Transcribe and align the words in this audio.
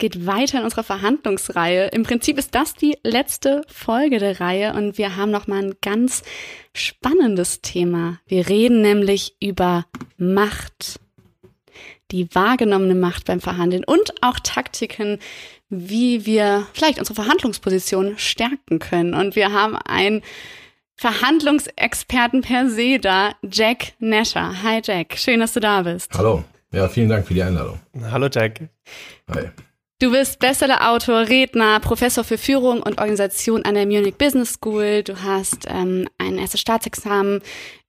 Geht 0.00 0.26
weiter 0.26 0.60
in 0.60 0.64
unserer 0.64 0.82
Verhandlungsreihe. 0.82 1.88
Im 1.88 2.04
Prinzip 2.04 2.38
ist 2.38 2.54
das 2.54 2.74
die 2.74 2.96
letzte 3.04 3.60
Folge 3.68 4.18
der 4.18 4.40
Reihe 4.40 4.72
und 4.72 4.96
wir 4.96 5.16
haben 5.16 5.30
noch 5.30 5.46
mal 5.46 5.62
ein 5.62 5.74
ganz 5.82 6.22
spannendes 6.72 7.60
Thema. 7.60 8.18
Wir 8.26 8.48
reden 8.48 8.80
nämlich 8.80 9.36
über 9.42 9.84
Macht. 10.16 11.00
Die 12.12 12.34
wahrgenommene 12.34 12.94
Macht 12.94 13.26
beim 13.26 13.42
Verhandeln 13.42 13.84
und 13.84 14.14
auch 14.22 14.40
Taktiken, 14.40 15.18
wie 15.68 16.24
wir 16.24 16.66
vielleicht 16.72 16.98
unsere 16.98 17.16
Verhandlungsposition 17.16 18.16
stärken 18.16 18.78
können. 18.78 19.12
Und 19.12 19.36
wir 19.36 19.52
haben 19.52 19.76
einen 19.76 20.22
Verhandlungsexperten 20.96 22.40
per 22.40 22.70
se 22.70 22.98
da, 22.98 23.32
Jack 23.42 23.92
Nasher. 23.98 24.62
Hi 24.62 24.80
Jack, 24.82 25.18
schön, 25.18 25.40
dass 25.40 25.52
du 25.52 25.60
da 25.60 25.82
bist. 25.82 26.10
Hallo. 26.14 26.42
Ja, 26.72 26.88
vielen 26.88 27.10
Dank 27.10 27.26
für 27.26 27.34
die 27.34 27.42
Einladung. 27.42 27.80
Hallo 28.10 28.28
Jack. 28.32 28.60
Hi. 29.28 29.50
Du 30.00 30.10
bist 30.10 30.38
Bestseller-Autor, 30.38 31.28
Redner, 31.28 31.78
Professor 31.78 32.24
für 32.24 32.38
Führung 32.38 32.82
und 32.82 32.98
Organisation 32.98 33.66
an 33.66 33.74
der 33.74 33.84
Munich 33.84 34.14
Business 34.14 34.54
School. 34.54 35.02
Du 35.02 35.22
hast 35.22 35.66
ähm, 35.68 36.08
ein 36.16 36.38
erstes 36.38 36.62
Staatsexamen 36.62 37.42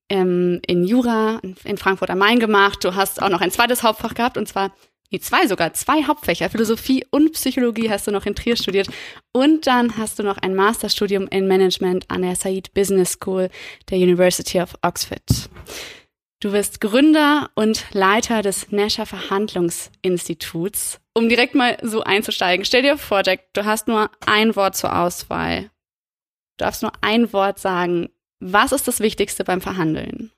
ähm, 0.09 0.59
in 0.67 0.83
Jura 0.83 1.39
in 1.63 1.77
Frankfurt 1.77 2.09
am 2.09 2.17
Main 2.17 2.41
gemacht. 2.41 2.83
Du 2.83 2.95
hast 2.95 3.21
auch 3.21 3.29
noch 3.29 3.39
ein 3.39 3.49
zweites 3.49 3.81
Hauptfach 3.81 4.13
gehabt 4.13 4.37
und 4.37 4.45
zwar 4.45 4.73
nee, 5.09 5.19
zwei 5.19 5.47
sogar, 5.47 5.73
zwei 5.73 6.03
Hauptfächer, 6.03 6.49
Philosophie 6.49 7.05
und 7.11 7.31
Psychologie 7.31 7.89
hast 7.89 8.07
du 8.07 8.11
noch 8.11 8.25
in 8.25 8.35
Trier 8.35 8.57
studiert. 8.57 8.89
Und 9.31 9.65
dann 9.65 9.95
hast 9.95 10.19
du 10.19 10.23
noch 10.23 10.37
ein 10.37 10.53
Masterstudium 10.53 11.29
in 11.29 11.47
Management 11.47 12.11
an 12.11 12.23
der 12.23 12.35
Said 12.35 12.73
Business 12.73 13.13
School 13.13 13.49
der 13.89 13.99
University 13.99 14.59
of 14.59 14.73
Oxford. 14.81 15.49
Du 16.41 16.53
bist 16.53 16.81
Gründer 16.81 17.51
und 17.53 17.85
Leiter 17.93 18.41
des 18.41 18.71
Nasher 18.71 19.05
Verhandlungsinstituts. 19.05 20.99
Um 21.13 21.29
direkt 21.29 21.53
mal 21.53 21.77
so 21.83 22.01
einzusteigen, 22.01 22.65
stell 22.65 22.81
dir 22.81 22.97
vor, 22.97 23.21
Jack, 23.23 23.53
du 23.53 23.63
hast 23.63 23.87
nur 23.87 24.09
ein 24.25 24.55
Wort 24.55 24.75
zur 24.75 24.97
Auswahl. 24.97 25.69
Du 26.57 26.65
darfst 26.65 26.81
nur 26.81 26.93
ein 27.01 27.31
Wort 27.31 27.59
sagen. 27.59 28.09
Was 28.39 28.71
ist 28.71 28.87
das 28.87 29.01
Wichtigste 29.01 29.43
beim 29.43 29.61
Verhandeln? 29.61 30.31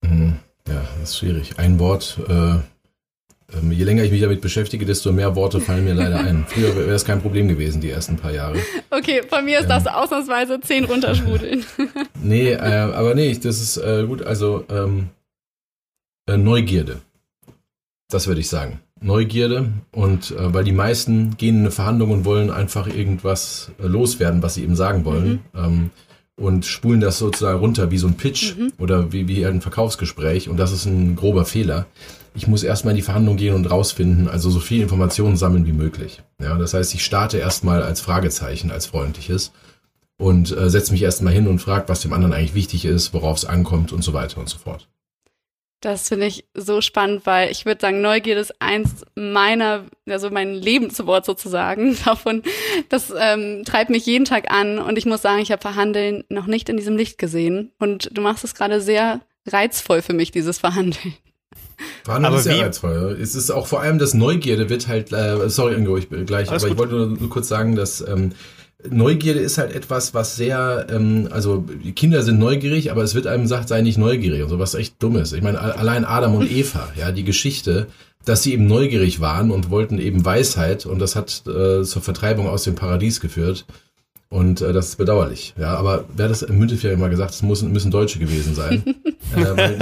Mhm. 0.00 0.38
Ja, 0.66 0.82
das 0.98 1.10
ist 1.10 1.18
schwierig. 1.18 1.58
Ein 1.58 1.78
Wort. 1.78 2.18
Äh, 2.26 2.32
ähm, 2.32 3.70
je 3.70 3.84
länger 3.84 4.04
ich 4.04 4.12
mich 4.12 4.22
damit 4.22 4.40
beschäftige, 4.40 4.86
desto 4.86 5.12
mehr 5.12 5.36
Worte 5.36 5.60
fallen 5.60 5.84
mir 5.84 5.92
leider 5.92 6.20
ein. 6.20 6.46
Früher 6.48 6.74
wäre 6.74 6.88
das 6.88 7.04
kein 7.04 7.20
Problem 7.20 7.48
gewesen, 7.48 7.82
die 7.82 7.90
ersten 7.90 8.16
paar 8.16 8.32
Jahre. 8.32 8.56
Okay, 8.88 9.22
von 9.28 9.44
mir 9.44 9.60
ist 9.60 9.68
das 9.68 9.84
ähm, 9.84 9.92
ausnahmsweise 9.92 10.58
zehn 10.62 10.86
runterschmudeln. 10.86 11.66
nee, 12.22 12.52
äh, 12.52 12.56
aber 12.56 13.14
nee, 13.14 13.34
das 13.34 13.60
ist 13.60 13.76
äh, 13.76 14.06
gut. 14.06 14.22
Also 14.22 14.64
ähm, 14.70 15.10
äh, 16.26 16.36
Neugierde. 16.36 17.00
Das 18.08 18.26
würde 18.26 18.40
ich 18.40 18.48
sagen. 18.48 18.80
Neugierde 19.00 19.72
und 19.92 20.32
äh, 20.32 20.52
weil 20.52 20.64
die 20.64 20.72
meisten 20.72 21.36
gehen 21.36 21.56
in 21.56 21.60
eine 21.62 21.70
Verhandlung 21.70 22.10
und 22.10 22.24
wollen 22.24 22.50
einfach 22.50 22.86
irgendwas 22.86 23.70
äh, 23.82 23.86
loswerden, 23.86 24.42
was 24.42 24.54
sie 24.54 24.62
eben 24.62 24.76
sagen 24.76 25.04
wollen. 25.04 25.40
Mhm. 25.52 25.60
Ähm, 25.60 25.90
und 26.36 26.64
spulen 26.64 27.00
das 27.00 27.18
sozusagen 27.18 27.58
runter 27.58 27.90
wie 27.90 27.98
so 27.98 28.06
ein 28.06 28.16
Pitch 28.16 28.56
mhm. 28.56 28.72
oder 28.78 29.12
wie, 29.12 29.28
wie 29.28 29.44
ein 29.44 29.60
Verkaufsgespräch. 29.60 30.48
Und 30.48 30.56
das 30.56 30.72
ist 30.72 30.86
ein 30.86 31.14
grober 31.14 31.44
Fehler. 31.44 31.86
Ich 32.34 32.46
muss 32.46 32.62
erstmal 32.62 32.92
in 32.92 32.96
die 32.96 33.02
Verhandlung 33.02 33.36
gehen 33.36 33.54
und 33.54 33.70
rausfinden, 33.70 34.26
also 34.26 34.48
so 34.48 34.58
viel 34.58 34.80
Informationen 34.80 35.36
sammeln 35.36 35.66
wie 35.66 35.72
möglich. 35.72 36.22
Ja, 36.40 36.56
das 36.56 36.72
heißt, 36.72 36.94
ich 36.94 37.04
starte 37.04 37.36
erstmal 37.36 37.82
als 37.82 38.00
Fragezeichen, 38.00 38.70
als 38.70 38.86
freundliches 38.86 39.52
und 40.18 40.56
äh, 40.56 40.70
setze 40.70 40.92
mich 40.92 41.02
erstmal 41.02 41.34
hin 41.34 41.46
und 41.46 41.58
frage, 41.58 41.88
was 41.88 42.00
dem 42.00 42.12
anderen 42.12 42.32
eigentlich 42.32 42.54
wichtig 42.54 42.84
ist, 42.86 43.12
worauf 43.12 43.36
es 43.36 43.44
ankommt 43.44 43.92
und 43.92 44.02
so 44.02 44.14
weiter 44.14 44.38
und 44.38 44.48
so 44.48 44.58
fort. 44.58 44.88
Das 45.80 46.08
finde 46.08 46.26
ich 46.26 46.44
so 46.54 46.82
spannend, 46.82 47.24
weil 47.24 47.50
ich 47.50 47.64
würde 47.64 47.80
sagen, 47.80 48.02
Neugierde 48.02 48.40
ist 48.40 48.60
eins 48.60 49.02
meiner, 49.14 49.86
also 50.06 50.28
mein 50.30 50.54
Lebenswort 50.54 51.24
sozusagen. 51.24 51.96
Davon, 52.04 52.42
das 52.90 53.12
ähm, 53.18 53.62
treibt 53.64 53.88
mich 53.88 54.04
jeden 54.04 54.26
Tag 54.26 54.50
an 54.50 54.78
und 54.78 54.98
ich 54.98 55.06
muss 55.06 55.22
sagen, 55.22 55.40
ich 55.40 55.52
habe 55.52 55.62
Verhandeln 55.62 56.24
noch 56.28 56.46
nicht 56.46 56.68
in 56.68 56.76
diesem 56.76 56.96
Licht 56.96 57.16
gesehen. 57.16 57.72
Und 57.78 58.10
du 58.12 58.20
machst 58.20 58.44
es 58.44 58.54
gerade 58.54 58.82
sehr 58.82 59.22
reizvoll 59.46 60.02
für 60.02 60.12
mich, 60.12 60.30
dieses 60.30 60.58
Verhandeln. 60.58 61.14
Verhandeln 62.04 62.32
aber 62.32 62.38
ist 62.38 62.44
sehr 62.44 62.60
reizvoll. 62.60 63.18
Es 63.20 63.34
ist 63.34 63.50
auch 63.50 63.66
vor 63.66 63.80
allem 63.80 63.98
das 63.98 64.12
Neugierde 64.12 64.68
wird 64.68 64.86
halt, 64.86 65.12
äh, 65.12 65.48
sorry 65.48 65.74
Ingo, 65.76 65.96
ich 65.96 66.10
bin 66.10 66.26
gleich, 66.26 66.50
Alles 66.50 66.62
aber 66.62 66.74
gut. 66.74 66.74
ich 66.74 66.78
wollte 66.78 66.94
nur, 66.94 67.18
nur 67.18 67.30
kurz 67.30 67.48
sagen, 67.48 67.74
dass 67.74 68.02
ähm, 68.02 68.32
Neugierde 68.88 69.40
ist 69.40 69.58
halt 69.58 69.74
etwas, 69.74 70.14
was 70.14 70.36
sehr, 70.36 70.86
ähm, 70.90 71.28
also 71.30 71.64
die 71.84 71.92
Kinder 71.92 72.22
sind 72.22 72.38
neugierig, 72.38 72.90
aber 72.90 73.02
es 73.02 73.14
wird 73.14 73.26
einem 73.26 73.42
gesagt, 73.42 73.68
sei 73.68 73.82
nicht 73.82 73.98
neugierig 73.98 74.42
und 74.42 74.48
so 74.48 74.58
was 74.58 74.74
echt 74.74 75.02
Dummes. 75.02 75.32
Ich 75.32 75.42
meine, 75.42 75.60
allein 75.60 76.04
Adam 76.04 76.34
und 76.34 76.50
Eva, 76.50 76.88
ja, 76.96 77.12
die 77.12 77.24
Geschichte, 77.24 77.86
dass 78.24 78.42
sie 78.42 78.52
eben 78.52 78.66
neugierig 78.66 79.20
waren 79.20 79.50
und 79.50 79.70
wollten 79.70 79.98
eben 79.98 80.24
Weisheit 80.24 80.86
und 80.86 80.98
das 80.98 81.16
hat 81.16 81.42
äh, 81.46 81.82
zur 81.82 82.02
Vertreibung 82.02 82.48
aus 82.48 82.64
dem 82.64 82.74
Paradies 82.74 83.20
geführt. 83.20 83.66
Und 84.32 84.60
äh, 84.60 84.72
das 84.72 84.90
ist 84.90 84.96
bedauerlich. 84.96 85.54
Ja, 85.58 85.74
aber 85.74 86.04
wer 86.14 86.26
hat 86.26 86.30
das 86.30 86.42
im 86.42 86.56
Müntefering 86.56 87.00
mal 87.00 87.10
gesagt, 87.10 87.32
es 87.32 87.42
müssen, 87.42 87.72
müssen 87.72 87.90
Deutsche 87.90 88.20
gewesen 88.20 88.54
sein. 88.54 88.84
äh, 89.36 89.56
weil 89.56 89.78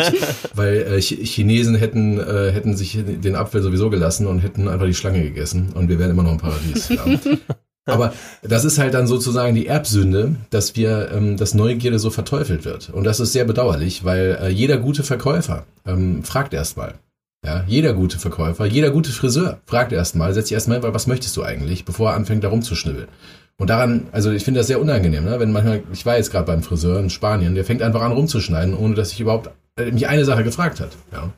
weil 0.55 0.77
äh, 0.95 1.01
Chinesen 1.03 1.75
hätten, 1.75 2.19
äh, 2.19 2.51
hätten 2.51 2.75
sich 2.75 2.99
den 3.05 3.37
Apfel 3.37 3.61
sowieso 3.61 3.91
gelassen 3.91 4.27
und 4.27 4.39
hätten 4.39 4.69
einfach 4.69 4.87
die 4.87 4.95
Schlange 4.95 5.23
gegessen 5.23 5.73
und 5.75 5.91
wir 5.91 5.99
wären 5.99 6.13
immer 6.13 6.23
noch 6.23 6.33
im 6.33 6.39
Paradies. 6.39 6.89
Ja. 6.89 7.05
Aber 7.89 8.13
das 8.43 8.65
ist 8.65 8.79
halt 8.79 8.95
dann 8.95 9.07
sozusagen 9.07 9.55
die 9.55 9.67
Erbsünde, 9.67 10.37
dass 10.51 10.77
wir, 10.77 11.11
ähm, 11.13 11.37
dass 11.37 11.55
Neugierde 11.55 11.99
so 11.99 12.11
verteufelt 12.11 12.65
wird. 12.65 12.91
Und 12.91 13.05
das 13.05 13.21
ist 13.21 13.33
sehr 13.33 13.45
bedauerlich, 13.45 14.05
weil 14.05 14.39
äh, 14.41 14.49
jeder 14.49 14.79
gute 14.79 15.03
Verkäufer 15.03 15.65
ähm, 15.87 16.23
fragt 16.23 16.55
erstmal. 16.55 16.95
Ja, 17.45 17.65
jeder 17.69 17.95
gute 17.95 18.19
Verkäufer, 18.19 18.67
jeder 18.67 18.91
gute 18.91 19.11
Friseur 19.11 19.61
fragt 19.65 19.93
erstmal, 19.93 20.35
setzt 20.35 20.49
sich 20.49 20.55
erstmal, 20.55 20.83
was 20.83 21.07
möchtest 21.07 21.37
du 21.37 21.45
eigentlich, 21.45 21.85
bevor 21.85 22.11
er 22.11 22.17
anfängt, 22.17 22.43
da 22.43 22.49
rumzuschnibbeln. 22.49 23.07
Und 23.61 23.71
daran, 23.71 24.09
also 24.13 24.31
ich 24.33 24.45
finde 24.45 24.61
das 24.61 24.67
sehr 24.67 24.81
unangenehm, 24.81 25.25
ne? 25.25 25.39
wenn 25.39 25.53
manchmal, 25.53 25.83
ich 25.93 26.05
war 26.05 26.17
jetzt 26.17 26.31
gerade 26.31 26.47
beim 26.47 26.63
Friseur 26.63 26.99
in 26.99 27.11
Spanien, 27.11 27.55
der 27.55 27.65
fängt 27.65 27.83
einfach 27.83 28.03
an 28.03 28.13
rumzuschneiden, 28.13 28.75
ohne 28.75 28.95
dass 28.95 29.13
ich 29.13 29.21
überhaupt 29.21 29.51
äh, 29.77 29.91
mich 29.91 30.09
eine 30.09 30.25
Sache 30.25 30.45
gefragt 30.45 30.81
hat. 30.81 30.91
Ja. 31.13 31.33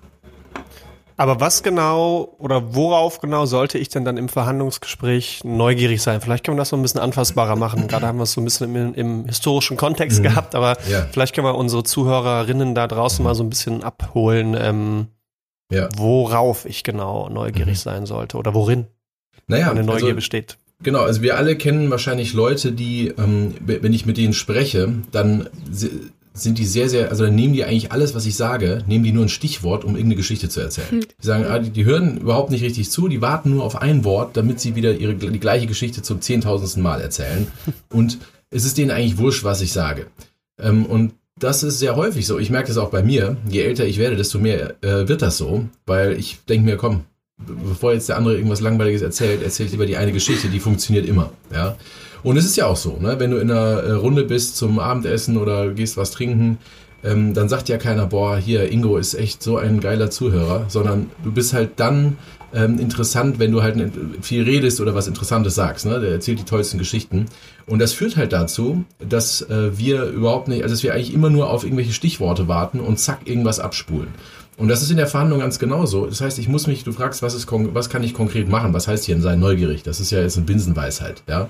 Aber 1.20 1.38
was 1.38 1.62
genau 1.62 2.34
oder 2.38 2.74
worauf 2.74 3.20
genau 3.20 3.44
sollte 3.44 3.76
ich 3.76 3.90
denn 3.90 4.06
dann 4.06 4.16
im 4.16 4.30
Verhandlungsgespräch 4.30 5.44
neugierig 5.44 6.00
sein? 6.00 6.22
Vielleicht 6.22 6.46
können 6.46 6.56
wir 6.56 6.62
das 6.62 6.70
so 6.70 6.76
ein 6.76 6.82
bisschen 6.82 6.98
anfassbarer 6.98 7.56
machen. 7.56 7.88
Gerade 7.88 8.06
haben 8.06 8.16
wir 8.16 8.22
es 8.22 8.32
so 8.32 8.40
ein 8.40 8.44
bisschen 8.44 8.74
im, 8.74 8.94
im 8.94 9.26
historischen 9.26 9.76
Kontext 9.76 10.20
mhm. 10.20 10.22
gehabt, 10.22 10.54
aber 10.54 10.78
ja. 10.88 11.06
vielleicht 11.12 11.34
können 11.34 11.46
wir 11.46 11.56
unsere 11.56 11.84
Zuhörerinnen 11.84 12.74
da 12.74 12.86
draußen 12.86 13.22
mal 13.22 13.34
so 13.34 13.42
ein 13.42 13.50
bisschen 13.50 13.84
abholen, 13.84 14.56
ähm, 14.58 15.08
ja. 15.70 15.90
worauf 15.94 16.64
ich 16.64 16.84
genau 16.84 17.28
neugierig 17.28 17.74
mhm. 17.74 17.82
sein 17.82 18.06
sollte 18.06 18.38
oder 18.38 18.54
worin 18.54 18.86
naja, 19.46 19.66
meine 19.66 19.82
Neugier 19.82 20.04
also, 20.04 20.16
besteht. 20.16 20.56
Genau, 20.82 21.00
also 21.00 21.20
wir 21.20 21.36
alle 21.36 21.54
kennen 21.56 21.90
wahrscheinlich 21.90 22.32
Leute, 22.32 22.72
die, 22.72 23.08
ähm, 23.08 23.56
wenn 23.60 23.92
ich 23.92 24.06
mit 24.06 24.16
denen 24.16 24.32
spreche, 24.32 24.90
dann 25.12 25.50
sind 26.32 26.58
die 26.58 26.64
sehr, 26.64 26.88
sehr, 26.88 27.10
also 27.10 27.24
dann 27.24 27.34
nehmen 27.34 27.54
die 27.54 27.64
eigentlich 27.64 27.92
alles, 27.92 28.14
was 28.14 28.26
ich 28.26 28.36
sage, 28.36 28.84
nehmen 28.86 29.04
die 29.04 29.12
nur 29.12 29.24
ein 29.24 29.28
Stichwort, 29.28 29.84
um 29.84 29.90
irgendeine 29.90 30.16
Geschichte 30.16 30.48
zu 30.48 30.60
erzählen. 30.60 31.00
Die 31.00 31.26
sagen, 31.26 31.44
ah, 31.44 31.58
die, 31.58 31.70
die, 31.70 31.84
hören 31.84 32.18
überhaupt 32.18 32.50
nicht 32.50 32.62
richtig 32.62 32.90
zu, 32.90 33.08
die 33.08 33.20
warten 33.20 33.50
nur 33.50 33.64
auf 33.64 33.76
ein 33.76 34.04
Wort, 34.04 34.36
damit 34.36 34.60
sie 34.60 34.74
wieder 34.74 34.94
ihre, 34.94 35.14
die 35.14 35.40
gleiche 35.40 35.66
Geschichte 35.66 36.02
zum 36.02 36.20
zehntausendsten 36.20 36.82
Mal 36.82 37.00
erzählen. 37.00 37.46
Und 37.92 38.18
es 38.50 38.64
ist 38.64 38.78
denen 38.78 38.90
eigentlich 38.90 39.18
wurscht, 39.18 39.44
was 39.44 39.60
ich 39.60 39.72
sage. 39.72 40.06
Ähm, 40.60 40.86
und 40.86 41.12
das 41.38 41.62
ist 41.62 41.78
sehr 41.78 41.96
häufig 41.96 42.26
so. 42.26 42.38
Ich 42.38 42.50
merke 42.50 42.68
das 42.68 42.76
auch 42.76 42.90
bei 42.90 43.02
mir. 43.02 43.36
Je 43.48 43.62
älter 43.62 43.86
ich 43.86 43.98
werde, 43.98 44.16
desto 44.16 44.38
mehr 44.38 44.74
äh, 44.82 45.08
wird 45.08 45.22
das 45.22 45.38
so, 45.38 45.64
weil 45.86 46.18
ich 46.18 46.38
denke 46.48 46.66
mir, 46.66 46.76
komm, 46.76 47.04
bevor 47.46 47.92
jetzt 47.92 48.08
der 48.08 48.16
andere 48.16 48.36
irgendwas 48.36 48.60
Langweiliges 48.60 49.02
erzählt, 49.02 49.42
erzähle 49.42 49.66
ich 49.66 49.72
lieber 49.72 49.86
die 49.86 49.96
eine 49.96 50.12
Geschichte, 50.12 50.48
die 50.48 50.60
funktioniert 50.60 51.06
immer. 51.06 51.30
Ja. 51.52 51.76
Und 52.22 52.36
es 52.36 52.44
ist 52.44 52.56
ja 52.56 52.66
auch 52.66 52.76
so, 52.76 52.98
ne? 53.00 53.18
wenn 53.18 53.30
du 53.30 53.38
in 53.38 53.50
einer 53.50 53.82
äh, 53.82 53.92
Runde 53.92 54.24
bist 54.24 54.56
zum 54.56 54.78
Abendessen 54.78 55.36
oder 55.36 55.70
gehst 55.70 55.96
was 55.96 56.10
trinken, 56.10 56.58
ähm, 57.02 57.32
dann 57.32 57.48
sagt 57.48 57.68
ja 57.68 57.78
keiner, 57.78 58.06
boah, 58.06 58.36
hier, 58.36 58.70
Ingo 58.70 58.98
ist 58.98 59.14
echt 59.14 59.42
so 59.42 59.56
ein 59.56 59.80
geiler 59.80 60.10
Zuhörer, 60.10 60.66
sondern 60.68 61.10
du 61.24 61.32
bist 61.32 61.54
halt 61.54 61.72
dann 61.76 62.18
ähm, 62.54 62.78
interessant, 62.78 63.38
wenn 63.38 63.52
du 63.52 63.62
halt 63.62 63.76
viel 64.22 64.42
redest 64.42 64.80
oder 64.80 64.94
was 64.94 65.06
Interessantes 65.06 65.54
sagst. 65.54 65.86
Ne? 65.86 66.00
Der 66.00 66.10
erzählt 66.10 66.38
die 66.38 66.44
tollsten 66.44 66.78
Geschichten. 66.78 67.26
Und 67.66 67.78
das 67.78 67.92
führt 67.92 68.16
halt 68.16 68.32
dazu, 68.32 68.84
dass 68.98 69.42
äh, 69.42 69.76
wir 69.78 70.04
überhaupt 70.04 70.48
nicht, 70.48 70.62
also 70.62 70.74
dass 70.74 70.82
wir 70.82 70.94
eigentlich 70.94 71.14
immer 71.14 71.30
nur 71.30 71.50
auf 71.50 71.64
irgendwelche 71.64 71.92
Stichworte 71.92 72.48
warten 72.48 72.80
und 72.80 72.98
zack, 72.98 73.20
irgendwas 73.24 73.60
abspulen. 73.60 74.08
Und 74.56 74.68
das 74.68 74.82
ist 74.82 74.90
in 74.90 74.98
der 74.98 75.06
Verhandlung 75.06 75.40
ganz 75.40 75.58
genauso. 75.58 76.06
Das 76.06 76.20
heißt, 76.20 76.38
ich 76.38 76.48
muss 76.48 76.66
mich, 76.66 76.84
du 76.84 76.92
fragst, 76.92 77.22
was, 77.22 77.34
ist, 77.34 77.46
was 77.50 77.88
kann 77.88 78.02
ich 78.02 78.12
konkret 78.12 78.48
machen? 78.48 78.74
Was 78.74 78.88
heißt 78.88 79.04
hier 79.04 79.14
in 79.14 79.22
sein 79.22 79.40
neugierig? 79.40 79.82
Das 79.82 80.00
ist 80.00 80.10
ja 80.10 80.20
jetzt 80.20 80.36
eine 80.36 80.44
Binsenweisheit, 80.44 81.22
ja. 81.28 81.48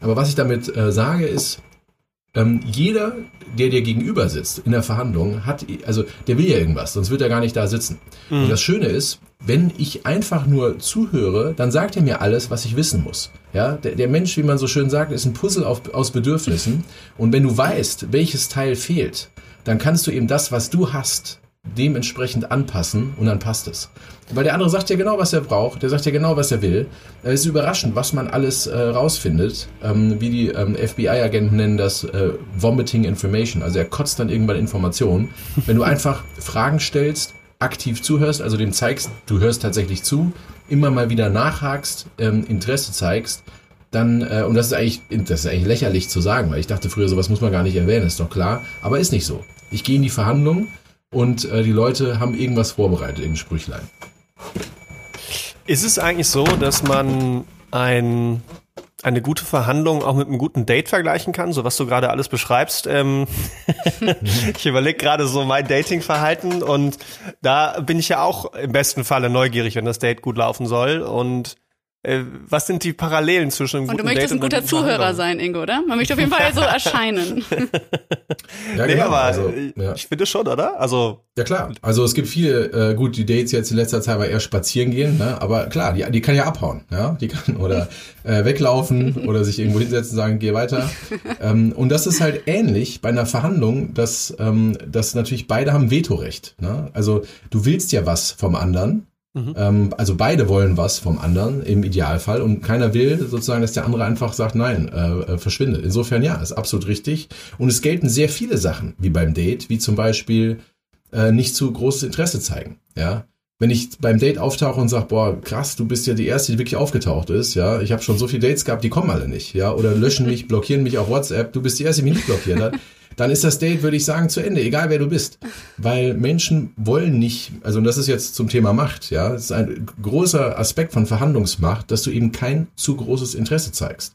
Aber 0.00 0.16
was 0.16 0.28
ich 0.28 0.34
damit 0.34 0.74
äh, 0.76 0.92
sage 0.92 1.26
ist, 1.26 1.60
ähm, 2.34 2.60
jeder, 2.64 3.16
der 3.58 3.70
dir 3.70 3.82
gegenüber 3.82 4.28
sitzt 4.28 4.58
in 4.58 4.72
der 4.72 4.82
Verhandlung, 4.82 5.46
hat, 5.46 5.64
also 5.86 6.04
der 6.26 6.36
will 6.36 6.48
ja 6.48 6.58
irgendwas, 6.58 6.92
sonst 6.92 7.10
wird 7.10 7.22
er 7.22 7.28
gar 7.28 7.40
nicht 7.40 7.56
da 7.56 7.66
sitzen. 7.66 7.98
Mhm. 8.28 8.44
Und 8.44 8.50
das 8.50 8.60
Schöne 8.60 8.86
ist, 8.86 9.20
wenn 9.46 9.72
ich 9.76 10.06
einfach 10.06 10.46
nur 10.46 10.78
zuhöre, 10.78 11.54
dann 11.56 11.70
sagt 11.70 11.96
er 11.96 12.02
mir 12.02 12.20
alles, 12.20 12.50
was 12.50 12.64
ich 12.64 12.76
wissen 12.76 13.02
muss. 13.02 13.30
Ja, 13.52 13.72
der, 13.72 13.94
der 13.94 14.08
Mensch, 14.08 14.36
wie 14.36 14.42
man 14.42 14.58
so 14.58 14.66
schön 14.66 14.90
sagt, 14.90 15.12
ist 15.12 15.24
ein 15.24 15.34
Puzzle 15.34 15.64
auf, 15.64 15.92
aus 15.94 16.10
Bedürfnissen. 16.10 16.84
Und 17.18 17.32
wenn 17.32 17.42
du 17.42 17.56
weißt, 17.56 18.12
welches 18.12 18.48
Teil 18.48 18.74
fehlt, 18.76 19.28
dann 19.64 19.78
kannst 19.78 20.06
du 20.06 20.10
eben 20.10 20.26
das, 20.26 20.52
was 20.52 20.70
du 20.70 20.92
hast, 20.92 21.40
dementsprechend 21.76 22.50
anpassen 22.50 23.14
und 23.18 23.26
dann 23.26 23.38
passt 23.38 23.68
es. 23.68 23.90
Weil 24.32 24.44
der 24.44 24.54
andere 24.54 24.70
sagt 24.70 24.88
ja 24.90 24.96
genau, 24.96 25.18
was 25.18 25.32
er 25.32 25.42
braucht, 25.42 25.82
der 25.82 25.90
sagt 25.90 26.06
ja 26.06 26.12
genau, 26.12 26.36
was 26.36 26.50
er 26.50 26.62
will. 26.62 26.86
Es 27.22 27.40
ist 27.40 27.46
überraschend, 27.46 27.94
was 27.94 28.12
man 28.12 28.28
alles 28.28 28.66
äh, 28.66 28.78
rausfindet. 28.78 29.68
Ähm, 29.82 30.20
wie 30.20 30.30
die 30.30 30.48
ähm, 30.48 30.76
FBI-Agenten 30.76 31.56
nennen 31.56 31.76
das 31.76 32.04
äh, 32.04 32.30
Vomiting 32.56 33.04
Information. 33.04 33.62
Also 33.62 33.78
er 33.78 33.84
kotzt 33.84 34.18
dann 34.18 34.30
irgendwann 34.30 34.56
Informationen. 34.56 35.30
Wenn 35.66 35.76
du 35.76 35.82
einfach 35.82 36.24
Fragen 36.38 36.80
stellst, 36.80 37.34
aktiv 37.64 38.02
zuhörst, 38.02 38.40
also 38.40 38.56
dem 38.56 38.72
zeigst, 38.72 39.10
du 39.26 39.40
hörst 39.40 39.62
tatsächlich 39.62 40.02
zu, 40.04 40.32
immer 40.68 40.90
mal 40.90 41.10
wieder 41.10 41.30
nachhakst, 41.30 42.06
ähm, 42.18 42.44
Interesse 42.46 42.92
zeigst, 42.92 43.42
dann, 43.90 44.22
äh, 44.22 44.44
und 44.46 44.54
das 44.54 44.66
ist, 44.66 44.72
eigentlich, 44.74 45.00
das 45.08 45.40
ist 45.40 45.46
eigentlich 45.46 45.66
lächerlich 45.66 46.08
zu 46.08 46.20
sagen, 46.20 46.50
weil 46.50 46.60
ich 46.60 46.66
dachte 46.66 46.90
früher, 46.90 47.08
sowas 47.08 47.28
muss 47.28 47.40
man 47.40 47.52
gar 47.52 47.62
nicht 47.62 47.76
erwähnen, 47.76 48.06
ist 48.06 48.20
doch 48.20 48.30
klar, 48.30 48.62
aber 48.82 48.98
ist 48.98 49.12
nicht 49.12 49.26
so. 49.26 49.44
Ich 49.70 49.84
gehe 49.84 49.96
in 49.96 50.02
die 50.02 50.10
Verhandlungen 50.10 50.68
und 51.12 51.44
äh, 51.44 51.62
die 51.62 51.72
Leute 51.72 52.20
haben 52.20 52.34
irgendwas 52.34 52.72
vorbereitet 52.72 53.24
in 53.24 53.36
Sprüchlein. 53.36 53.82
Ist 55.66 55.84
es 55.84 55.98
eigentlich 55.98 56.28
so, 56.28 56.44
dass 56.44 56.82
man 56.82 57.44
ein, 57.70 58.42
eine 59.04 59.20
gute 59.22 59.44
Verhandlung 59.44 60.02
auch 60.02 60.14
mit 60.14 60.28
einem 60.28 60.38
guten 60.38 60.66
Date 60.66 60.88
vergleichen 60.88 61.32
kann, 61.32 61.52
so 61.52 61.64
was 61.64 61.76
du 61.76 61.86
gerade 61.86 62.10
alles 62.10 62.28
beschreibst? 62.28 62.86
Ähm 62.86 63.26
ich 64.56 64.66
überlege 64.66 64.96
gerade 64.96 65.26
so 65.26 65.44
mein 65.44 65.66
Datingverhalten 65.66 66.62
und 66.62 66.98
da 67.42 67.80
bin 67.80 67.98
ich 67.98 68.08
ja 68.08 68.22
auch 68.22 68.54
im 68.54 68.72
besten 68.72 69.04
Falle 69.04 69.28
neugierig, 69.28 69.76
wenn 69.76 69.84
das 69.84 69.98
Date 69.98 70.22
gut 70.22 70.36
laufen 70.36 70.66
soll 70.66 71.02
und 71.02 71.56
was 72.48 72.66
sind 72.66 72.84
die 72.84 72.92
Parallelen 72.92 73.50
zwischen 73.50 73.78
einem 73.78 73.88
Und 73.88 73.98
du 73.98 74.04
möchtest 74.04 74.32
ein 74.32 74.40
guter 74.40 74.64
Zuhörer 74.64 75.14
sein, 75.14 75.40
Ingo, 75.40 75.62
oder? 75.62 75.82
Man 75.86 75.96
möchte 75.96 76.14
auf 76.14 76.20
jeden 76.20 76.30
Fall 76.30 76.52
so 76.52 76.60
erscheinen. 76.60 77.44
ja, 78.76 78.86
genau. 78.86 78.86
Nee, 78.86 79.00
aber 79.00 79.22
also, 79.22 79.52
ja. 79.76 79.94
ich 79.94 80.06
finde 80.06 80.26
schon, 80.26 80.46
oder? 80.46 80.78
Also 80.78 81.24
ja 81.36 81.42
klar. 81.42 81.72
Also 81.82 82.04
es 82.04 82.14
gibt 82.14 82.28
viele, 82.28 82.90
äh, 82.90 82.94
gut, 82.94 83.16
die 83.16 83.26
Dates 83.26 83.50
jetzt 83.50 83.70
in 83.70 83.76
letzter 83.76 84.00
Zeit 84.00 84.18
war 84.18 84.26
eher 84.26 84.38
spazieren 84.38 84.92
gehen, 84.92 85.18
ne? 85.18 85.40
aber 85.40 85.66
klar, 85.66 85.92
die, 85.92 86.04
die 86.10 86.20
kann 86.20 86.36
ja 86.36 86.44
abhauen, 86.44 86.84
ja, 86.90 87.16
die 87.20 87.28
kann 87.28 87.56
oder 87.60 87.88
äh, 88.22 88.44
weglaufen 88.44 89.26
oder 89.26 89.42
sich 89.42 89.58
irgendwo 89.58 89.80
hinsetzen, 89.80 90.12
und 90.12 90.16
sagen, 90.16 90.38
geh 90.38 90.54
weiter. 90.54 90.90
Ähm, 91.40 91.72
und 91.72 91.88
das 91.88 92.06
ist 92.06 92.20
halt 92.20 92.42
ähnlich 92.46 93.00
bei 93.00 93.08
einer 93.08 93.26
Verhandlung, 93.26 93.94
dass, 93.94 94.34
ähm, 94.38 94.78
dass 94.86 95.14
natürlich 95.14 95.48
beide 95.48 95.72
haben 95.72 95.90
Vetorecht. 95.90 96.54
Ne? 96.60 96.90
Also 96.92 97.22
du 97.50 97.64
willst 97.64 97.90
ja 97.92 98.06
was 98.06 98.30
vom 98.30 98.54
anderen 98.54 99.06
Mhm. 99.34 99.54
Ähm, 99.56 99.94
also 99.98 100.14
beide 100.14 100.48
wollen 100.48 100.76
was 100.76 101.00
vom 101.00 101.18
anderen 101.18 101.62
im 101.62 101.82
Idealfall 101.82 102.40
und 102.40 102.62
keiner 102.62 102.94
will 102.94 103.18
sozusagen, 103.28 103.62
dass 103.62 103.72
der 103.72 103.84
andere 103.84 104.04
einfach 104.04 104.32
sagt, 104.32 104.54
nein, 104.54 104.88
äh, 104.88 105.32
äh, 105.34 105.38
verschwinde. 105.38 105.80
Insofern 105.80 106.22
ja, 106.22 106.36
ist 106.36 106.52
absolut 106.52 106.86
richtig. 106.86 107.28
Und 107.58 107.68
es 107.68 107.82
gelten 107.82 108.08
sehr 108.08 108.28
viele 108.28 108.58
Sachen, 108.58 108.94
wie 108.98 109.10
beim 109.10 109.34
Date, 109.34 109.68
wie 109.68 109.78
zum 109.78 109.96
Beispiel 109.96 110.58
äh, 111.12 111.32
nicht 111.32 111.56
zu 111.56 111.70
großes 111.72 112.04
Interesse 112.04 112.38
zeigen. 112.40 112.78
Ja, 112.96 113.26
wenn 113.58 113.70
ich 113.70 113.98
beim 113.98 114.18
Date 114.18 114.38
auftauche 114.38 114.80
und 114.80 114.88
sage, 114.88 115.06
boah, 115.06 115.40
krass, 115.40 115.74
du 115.74 115.84
bist 115.84 116.06
ja 116.06 116.14
die 116.14 116.26
erste, 116.26 116.52
die 116.52 116.58
wirklich 116.58 116.76
aufgetaucht 116.76 117.30
ist, 117.30 117.54
ja, 117.54 117.80
ich 117.80 117.92
habe 117.92 118.02
schon 118.02 118.18
so 118.18 118.28
viele 118.28 118.46
Dates 118.46 118.64
gehabt, 118.64 118.84
die 118.84 118.88
kommen 118.88 119.10
alle 119.10 119.28
nicht, 119.28 119.54
ja, 119.54 119.72
oder 119.72 119.94
löschen 119.94 120.26
mich, 120.26 120.48
blockieren 120.48 120.82
mich 120.82 120.98
auf 120.98 121.08
WhatsApp, 121.08 121.52
du 121.52 121.62
bist 121.62 121.78
die 121.78 121.84
erste, 121.84 122.02
die 122.02 122.10
mich 122.10 122.18
nicht 122.18 122.26
blockiert 122.26 122.60
hat 122.60 122.74
dann 123.16 123.30
ist 123.30 123.44
das 123.44 123.58
Date, 123.58 123.82
würde 123.82 123.96
ich 123.96 124.04
sagen, 124.04 124.28
zu 124.28 124.40
Ende, 124.40 124.62
egal 124.62 124.90
wer 124.90 124.98
du 124.98 125.08
bist. 125.08 125.38
Weil 125.76 126.14
Menschen 126.14 126.72
wollen 126.76 127.18
nicht, 127.18 127.52
also 127.62 127.80
das 127.80 127.98
ist 127.98 128.08
jetzt 128.08 128.34
zum 128.34 128.48
Thema 128.48 128.72
Macht, 128.72 129.10
ja, 129.10 129.30
das 129.30 129.44
ist 129.44 129.52
ein 129.52 129.86
großer 130.02 130.58
Aspekt 130.58 130.92
von 130.92 131.06
Verhandlungsmacht, 131.06 131.90
dass 131.90 132.02
du 132.02 132.10
eben 132.10 132.32
kein 132.32 132.68
zu 132.76 132.96
großes 132.96 133.34
Interesse 133.34 133.72
zeigst. 133.72 134.14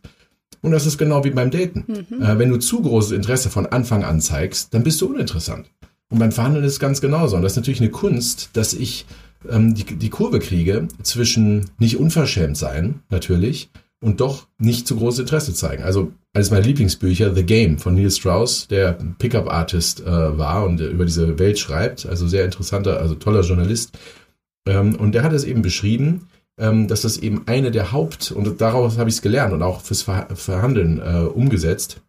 Und 0.62 0.72
das 0.72 0.86
ist 0.86 0.98
genau 0.98 1.24
wie 1.24 1.30
beim 1.30 1.52
Daten. 1.52 1.86
Mhm. 1.88 2.22
Äh, 2.22 2.38
wenn 2.38 2.50
du 2.50 2.58
zu 2.58 2.82
großes 2.82 3.12
Interesse 3.12 3.50
von 3.50 3.66
Anfang 3.66 4.04
an 4.04 4.20
zeigst, 4.22 4.74
dann 4.74 4.84
bist 4.84 5.00
du 5.02 5.08
uninteressant. 5.08 5.70
Und 6.10 6.20
beim 6.20 6.32
Verhandeln 6.32 6.66
ist 6.66 6.74
es 6.74 6.80
ganz 6.80 7.02
genauso. 7.02 7.36
Und 7.36 7.44
das 7.44 7.54
ist 7.54 7.58
natürlich 7.58 7.82
eine 7.82 7.92
Kunst, 7.92 8.50
dass 8.54 8.74
ich 8.74 9.06
ähm, 9.50 9.76
die, 9.76 9.86
die 9.86 10.10
Kurve 10.10 10.40
kriege 10.40 10.88
zwischen 11.04 11.70
nicht 11.78 11.98
unverschämt 11.98 12.58
sein, 12.58 13.02
natürlich, 13.10 13.70
und 14.02 14.22
doch 14.22 14.48
nicht 14.58 14.88
zu 14.88 14.96
großes 14.96 15.20
Interesse 15.20 15.54
zeigen. 15.54 15.84
Also 15.84 16.12
eines 16.34 16.52
meiner 16.52 16.66
Lieblingsbücher, 16.66 17.34
The 17.34 17.44
Game 17.44 17.80
von 17.80 17.96
Neil 17.96 18.12
Strauss, 18.12 18.68
der 18.68 18.94
Pickup-Artist 19.18 20.02
äh, 20.02 20.38
war 20.38 20.66
und 20.66 20.80
über 20.80 21.06
diese 21.06 21.38
Welt 21.40 21.60
schreibt, 21.60 22.06
also 22.06 22.28
sehr 22.28 22.46
interessanter, 22.46 23.00
also 23.00 23.16
toller 23.16 23.42
Journalist. 23.42 23.98
Ähm, 24.68 24.96
und 24.96 25.14
der 25.14 25.24
hat 25.24 25.34
es 25.34 25.44
eben 25.44 25.62
beschrieben, 25.62 26.30
ähm, 26.60 26.88
dass 26.88 27.02
das 27.02 27.18
eben 27.18 27.44
eine 27.48 27.72
der 27.72 27.92
Haupt, 27.92 28.32
und 28.32 28.62
daraus 28.62 28.98
habe 28.98 29.10
ich 29.10 29.16
es 29.16 29.22
gelernt 29.22 29.54
und 29.54 29.64
auch 29.64 29.82
fürs 29.82 30.04
Ver 30.04 30.28
Verhandeln 30.34 31.00
äh, 31.00 31.26
umgesetzt 31.26 32.02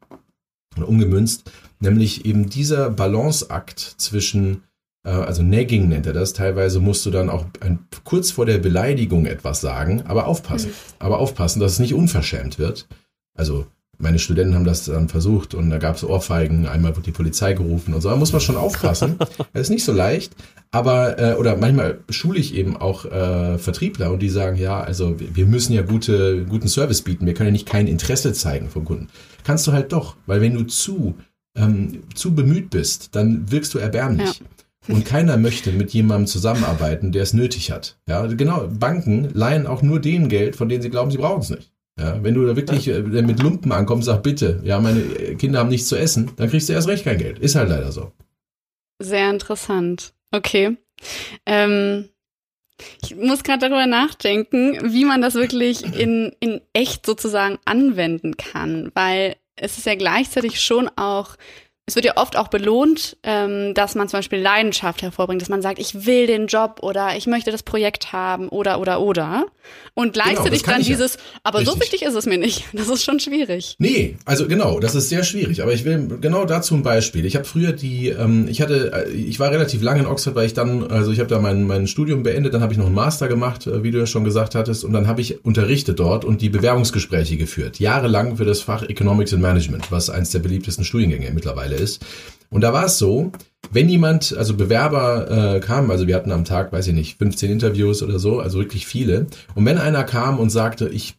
und 0.77 0.85
umgemünzt, 0.85 1.51
nämlich 1.81 2.25
eben 2.25 2.51
dieser 2.51 2.91
Balanceakt 2.91 3.81
zwischen 3.81 4.63
also 5.09 5.43
Nagging 5.43 5.89
nennt 5.89 6.07
er 6.07 6.13
das. 6.13 6.33
Teilweise 6.33 6.81
musst 6.81 7.07
du 7.07 7.11
dann 7.11 7.31
auch 7.31 7.47
ein, 7.61 7.81
kurz 8.05 8.31
vor 8.31 8.47
der 8.47 8.59
Beleidigung 8.59 9.27
etwas 9.27 9.61
sagen, 9.61 10.03
aber 10.07 10.27
aufpassen. 10.27 10.71
Mhm. 10.71 10.75
Aber 10.99 11.19
aufpassen, 11.19 11.61
dass 11.61 11.73
es 11.73 11.79
nicht 11.79 11.95
unverschämt 11.95 12.59
wird. 12.59 12.87
Also 13.35 13.67
meine 14.01 14.19
Studenten 14.19 14.55
haben 14.55 14.65
das 14.65 14.87
dann 14.87 15.09
versucht 15.09 15.55
und 15.55 15.71
da 15.71 15.79
gab 15.79 15.97
es 15.97 16.05
Ohrfeigen, 16.05 16.67
einmal 16.67 16.97
wurde 16.97 17.05
die 17.05 17.13
Polizei 17.13 17.53
gerufen 17.53 17.95
und 17.95 18.01
so. 18.01 18.09
Da 18.09 18.17
muss 18.17 18.33
man 18.33 18.41
schon 18.41 18.57
aufpassen. 18.57 19.17
das 19.53 19.63
ist 19.63 19.71
nicht 19.71 19.85
so 19.85 19.93
leicht. 19.93 20.35
Aber, 20.71 21.19
äh, 21.19 21.35
oder 21.35 21.57
manchmal 21.57 22.01
schule 22.09 22.39
ich 22.39 22.55
eben 22.55 22.77
auch 22.77 23.05
äh, 23.05 23.59
Vertriebler 23.59 24.11
und 24.11 24.21
die 24.21 24.29
sagen, 24.29 24.57
ja, 24.57 24.81
also 24.81 25.17
wir 25.19 25.47
müssen 25.47 25.73
ja 25.73 25.83
gute, 25.83 26.45
guten 26.45 26.69
Service 26.69 27.03
bieten. 27.03 27.27
Wir 27.27 27.35
können 27.35 27.49
ja 27.49 27.53
nicht 27.53 27.67
kein 27.67 27.87
Interesse 27.87 28.33
zeigen 28.33 28.71
vom 28.71 28.85
Kunden. 28.85 29.09
Kannst 29.45 29.67
du 29.67 29.73
halt 29.73 29.93
doch, 29.93 30.17
weil 30.27 30.41
wenn 30.41 30.55
du 30.55 30.65
zu, 30.65 31.17
ähm, 31.57 32.03
zu 32.15 32.35
bemüht 32.35 32.71
bist, 32.71 33.15
dann 33.15 33.51
wirkst 33.51 33.75
du 33.75 33.79
erbärmlich. 33.79 34.41
Ja. 34.41 34.47
Und 34.89 35.05
keiner 35.05 35.37
möchte 35.37 35.73
mit 35.73 35.93
jemandem 35.93 36.27
zusammenarbeiten, 36.27 37.13
der 37.13 37.23
es 37.23 37.35
nötig 37.35 37.71
hat. 37.71 37.99
Ja, 38.09 38.27
genau. 38.27 38.67
Banken 38.67 39.29
leihen 39.35 39.67
auch 39.67 39.83
nur 39.83 40.01
denen 40.01 40.29
Geld, 40.29 40.57
von 40.57 40.69
denen 40.69 40.83
sie 40.83 40.91
glauben, 40.91 41.11
sie 41.11 41.19
brauchen 41.19 41.43
es 41.43 41.51
nicht. 41.51 41.73
Ja, 41.99 42.23
wenn 42.23 42.35
du 42.35 42.47
da 42.47 42.57
wirklich 42.57 42.89
äh, 42.89 43.01
mit 43.03 43.43
Lumpen 43.43 43.73
ankommst, 43.73 44.07
sag 44.07 44.23
bitte, 44.23 44.61
ja, 44.65 44.81
meine 44.81 45.03
Kinder 45.37 45.59
haben 45.59 45.69
nichts 45.69 45.89
zu 45.89 45.97
essen, 45.97 46.31
dann 46.37 46.49
kriegst 46.49 46.69
du 46.69 46.73
erst 46.73 46.89
recht 46.89 47.05
kein 47.05 47.19
Geld. 47.19 47.39
Ist 47.39 47.57
halt 47.57 47.69
leider 47.69 47.93
so. 47.93 48.13
Sehr 48.99 49.29
interessant. 49.29 50.15
Okay. 50.33 50.77
Ähm, 51.45 52.09
ich 53.03 53.17
muss 53.17 53.43
gerade 53.43 53.61
darüber 53.61 53.87
nachdenken, 53.87 54.93
wie 54.93 55.05
man 55.05 55.21
das 55.21 55.35
wirklich 55.35 55.83
in, 55.83 56.35
in 56.41 56.63
echt 56.73 57.05
sozusagen 57.05 57.59
anwenden 57.67 58.39
kann, 58.39 58.91
weil 58.95 59.37
es 59.57 59.77
ist 59.77 59.87
ja 59.87 59.95
gleichzeitig 59.95 60.61
schon 60.61 60.89
auch 60.97 61.37
es 61.91 61.97
wird 61.97 62.07
ja 62.07 62.17
oft 62.17 62.37
auch 62.37 62.49
belohnt, 62.49 63.17
ähm, 63.25 63.75
dass 63.75 63.97
man 63.97 64.09
zum 64.09 64.19
Beispiel 64.19 64.39
Leidenschaft 64.39 65.03
hervorbringt, 65.03 65.43
dass 65.43 65.49
man 65.49 65.61
sagt, 65.61 65.81
ich 65.81 66.07
will 66.07 66.29
den 66.29 66.47
Job 66.47 66.79
oder 66.83 67.17
ich 67.17 67.27
möchte 67.27 67.51
das 67.51 67.65
Projekt 67.65 68.13
haben 68.13 68.49
oder 68.49 68.81
oder 68.81 69.01
oder. 69.01 69.47
Und 69.95 70.15
genau, 70.15 70.25
gleichzeitig 70.25 70.63
genau, 70.63 70.77
dann 70.77 70.85
dieses, 70.85 71.15
ja. 71.15 71.21
aber 71.43 71.59
Richtig. 71.59 71.75
so 71.75 71.81
wichtig 71.81 72.03
ist 72.03 72.15
es 72.15 72.27
mir 72.27 72.39
nicht. 72.39 72.65
Das 72.81 72.89
ist 72.89 73.05
schon 73.05 73.21
schwierig. 73.21 73.77
Nee, 73.79 74.17
also 74.25 74.49
genau, 74.49 74.81
das 74.81 74.95
ist 74.95 75.11
sehr 75.11 75.23
schwierig. 75.23 75.63
Aber 75.63 75.75
ich 75.75 75.85
will 75.85 76.19
genau 76.21 76.47
dazu 76.47 76.75
ein 76.75 76.83
Beispiel. 76.83 77.27
Ich 77.27 77.37
habe 77.37 77.45
früher 77.45 77.73
die, 77.73 78.09
ähm, 78.09 78.47
ich 78.49 78.63
hatte, 78.63 79.07
äh, 79.07 79.11
ich 79.11 79.39
war 79.39 79.51
relativ 79.51 79.83
lange 79.83 80.01
in 80.01 80.07
Oxford, 80.07 80.35
weil 80.35 80.47
ich 80.47 80.55
dann, 80.55 80.91
also 80.91 81.11
ich 81.11 81.19
habe 81.19 81.29
da 81.29 81.39
mein, 81.41 81.65
mein 81.65 81.87
Studium 81.87 82.23
beendet, 82.23 82.55
dann 82.55 82.63
habe 82.63 82.73
ich 82.73 82.79
noch 82.79 82.87
einen 82.87 82.95
Master 82.95 83.29
gemacht, 83.29 83.67
äh, 83.67 83.83
wie 83.83 83.91
du 83.91 83.99
ja 83.99 84.07
schon 84.07 84.25
gesagt 84.25 84.55
hattest, 84.55 84.85
und 84.85 84.93
dann 84.93 85.09
habe 85.09 85.21
ich 85.21 85.45
unterrichtet 85.45 85.99
dort 86.01 86.25
und 86.25 86.41
die 86.41 86.49
Bewerbungsgespräche 86.49 87.37
geführt. 87.37 87.81
Jahrelang 87.81 88.37
für 88.37 88.47
das 88.47 88.63
Fach 88.63 88.83
Economics 88.83 89.35
and 89.35 89.43
Management, 89.43 89.91
was 89.93 90.09
eins 90.09 90.31
der 90.31 90.39
beliebtesten 90.39 90.85
Studiengänge 90.85 91.31
mittlerweile 91.33 91.75
ist. 91.81 92.05
Und 92.51 92.63
da 92.63 92.73
war 92.73 92.87
es 92.87 92.99
so, 92.99 93.33
wenn 93.73 93.89
jemand, 93.89 94.37
also 94.37 94.57
Bewerber 94.57 95.57
äh, 95.57 95.61
kam, 95.61 95.91
also 95.91 96.07
wir 96.07 96.17
hatten 96.17 96.33
am 96.33 96.45
Tag, 96.45 96.73
weiß 96.73 96.89
ich 96.89 96.95
nicht, 96.95 97.19
15 97.19 97.51
Interviews 97.51 98.03
oder 98.03 98.19
so, 98.19 98.41
also 98.41 98.59
wirklich 98.59 98.87
viele. 98.87 99.27
Und 99.55 99.65
wenn 99.65 99.79
einer 99.79 100.05
kam 100.05 100.39
und 100.39 100.51
sagte, 100.51 100.89
ich, 100.89 101.17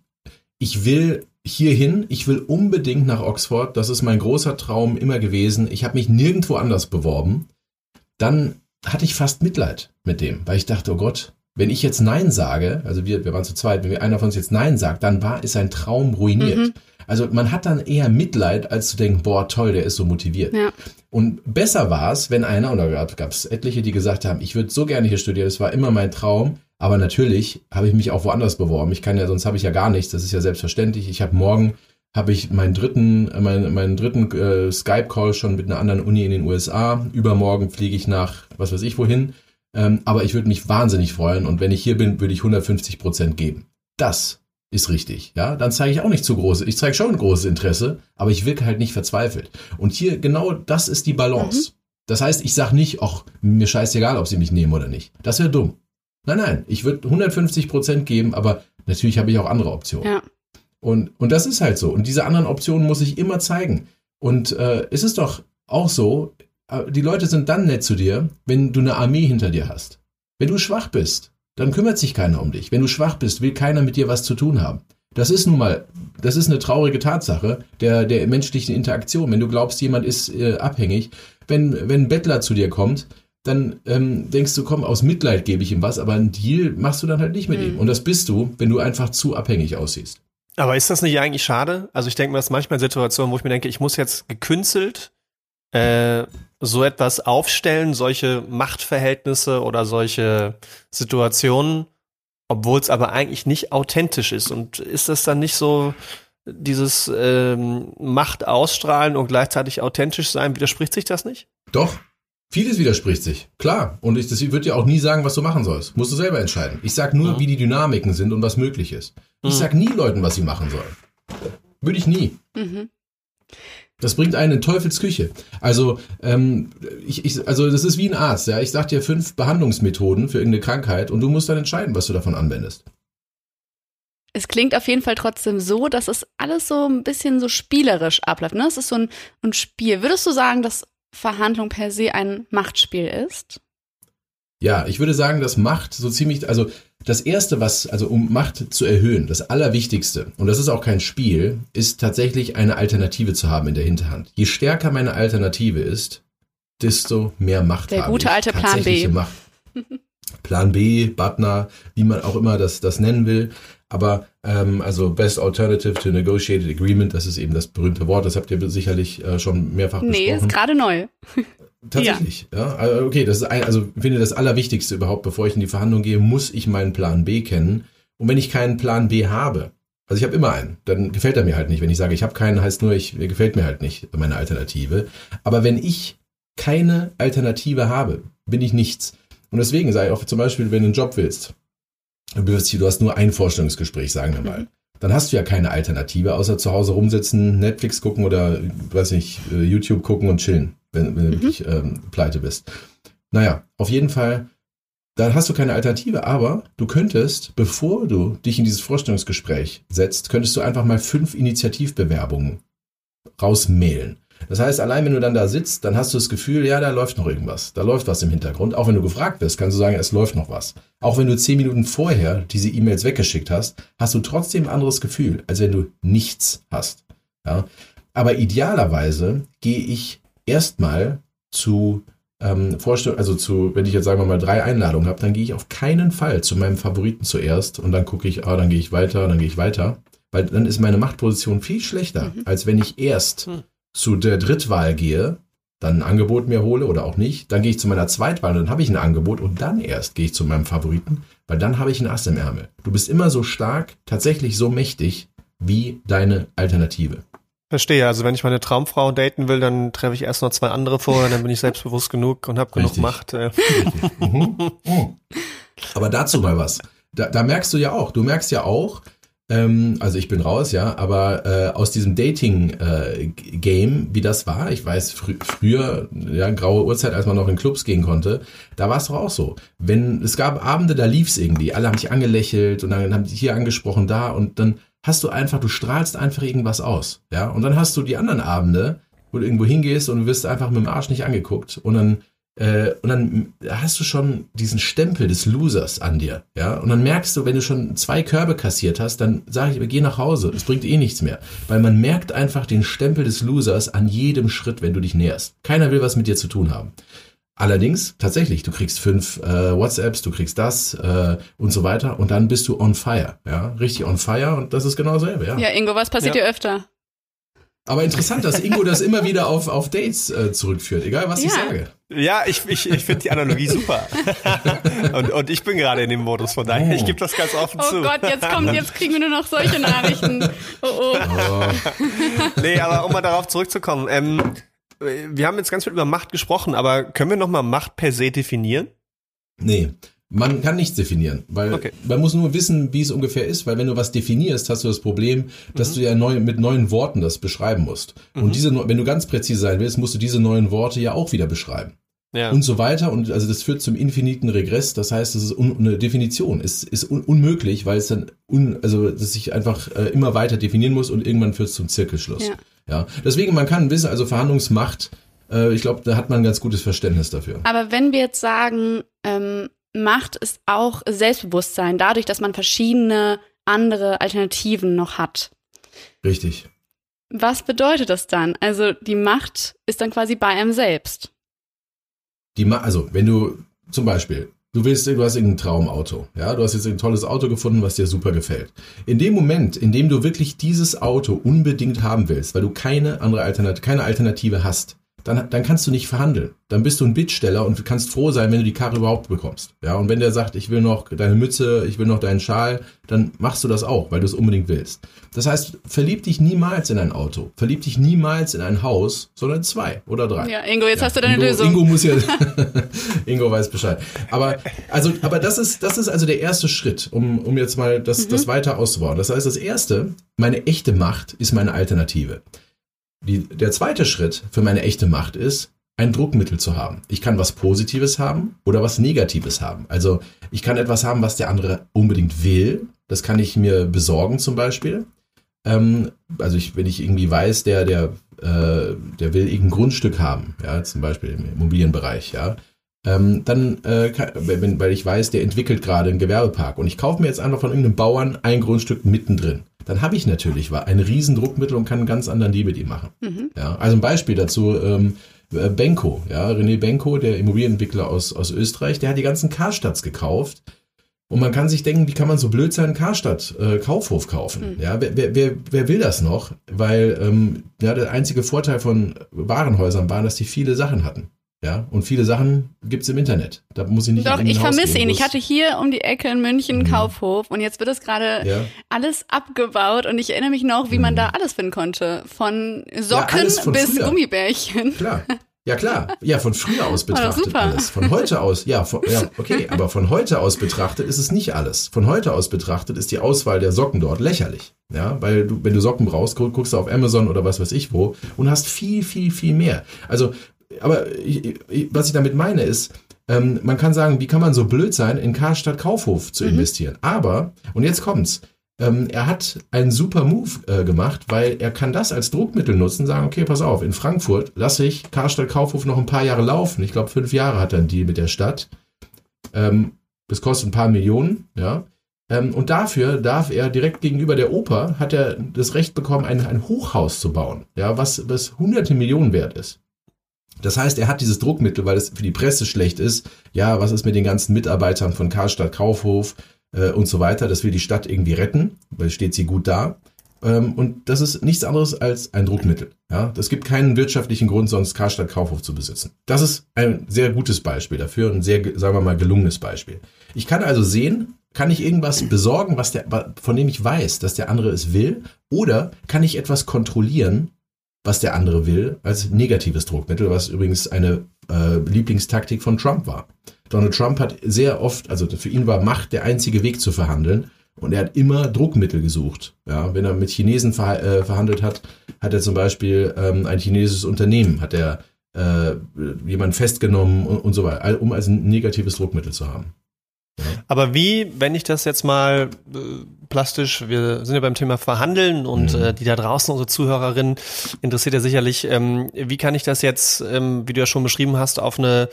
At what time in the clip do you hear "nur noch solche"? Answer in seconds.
329.19-329.79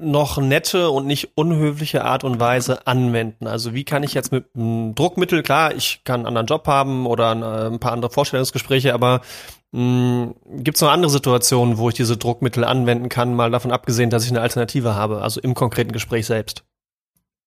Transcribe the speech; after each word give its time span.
noch 0.00 0.38
nette 0.38 0.90
und 0.90 1.06
nicht 1.06 1.30
unhöfliche 1.34 2.04
Art 2.04 2.22
und 2.22 2.38
Weise 2.38 2.86
anwenden. 2.86 3.48
Also 3.48 3.74
wie 3.74 3.82
kann 3.82 4.04
ich 4.04 4.14
jetzt 4.14 4.30
mit 4.30 4.44
einem 4.54 4.94
Druckmittel, 4.94 5.42
klar, 5.42 5.74
ich 5.74 6.02
kann 6.04 6.20
einen 6.20 6.28
anderen 6.28 6.46
Job 6.46 6.68
haben 6.68 7.04
oder 7.04 7.32
ein, 7.32 7.42
äh, 7.42 7.66
ein 7.66 7.80
paar 7.80 7.92
andere 7.92 8.10
Vorstellungsgespräche, 8.10 8.94
aber 8.94 9.20
gibt 9.70 10.76
es 10.76 10.80
noch 10.80 10.90
andere 10.90 11.10
Situationen, 11.10 11.76
wo 11.76 11.90
ich 11.90 11.94
diese 11.94 12.16
Druckmittel 12.16 12.64
anwenden 12.64 13.10
kann, 13.10 13.34
mal 13.34 13.50
davon 13.50 13.70
abgesehen, 13.70 14.08
dass 14.08 14.24
ich 14.24 14.30
eine 14.30 14.40
Alternative 14.40 14.94
habe, 14.94 15.20
also 15.20 15.40
im 15.42 15.52
konkreten 15.52 15.92
Gespräch 15.92 16.24
selbst? 16.24 16.64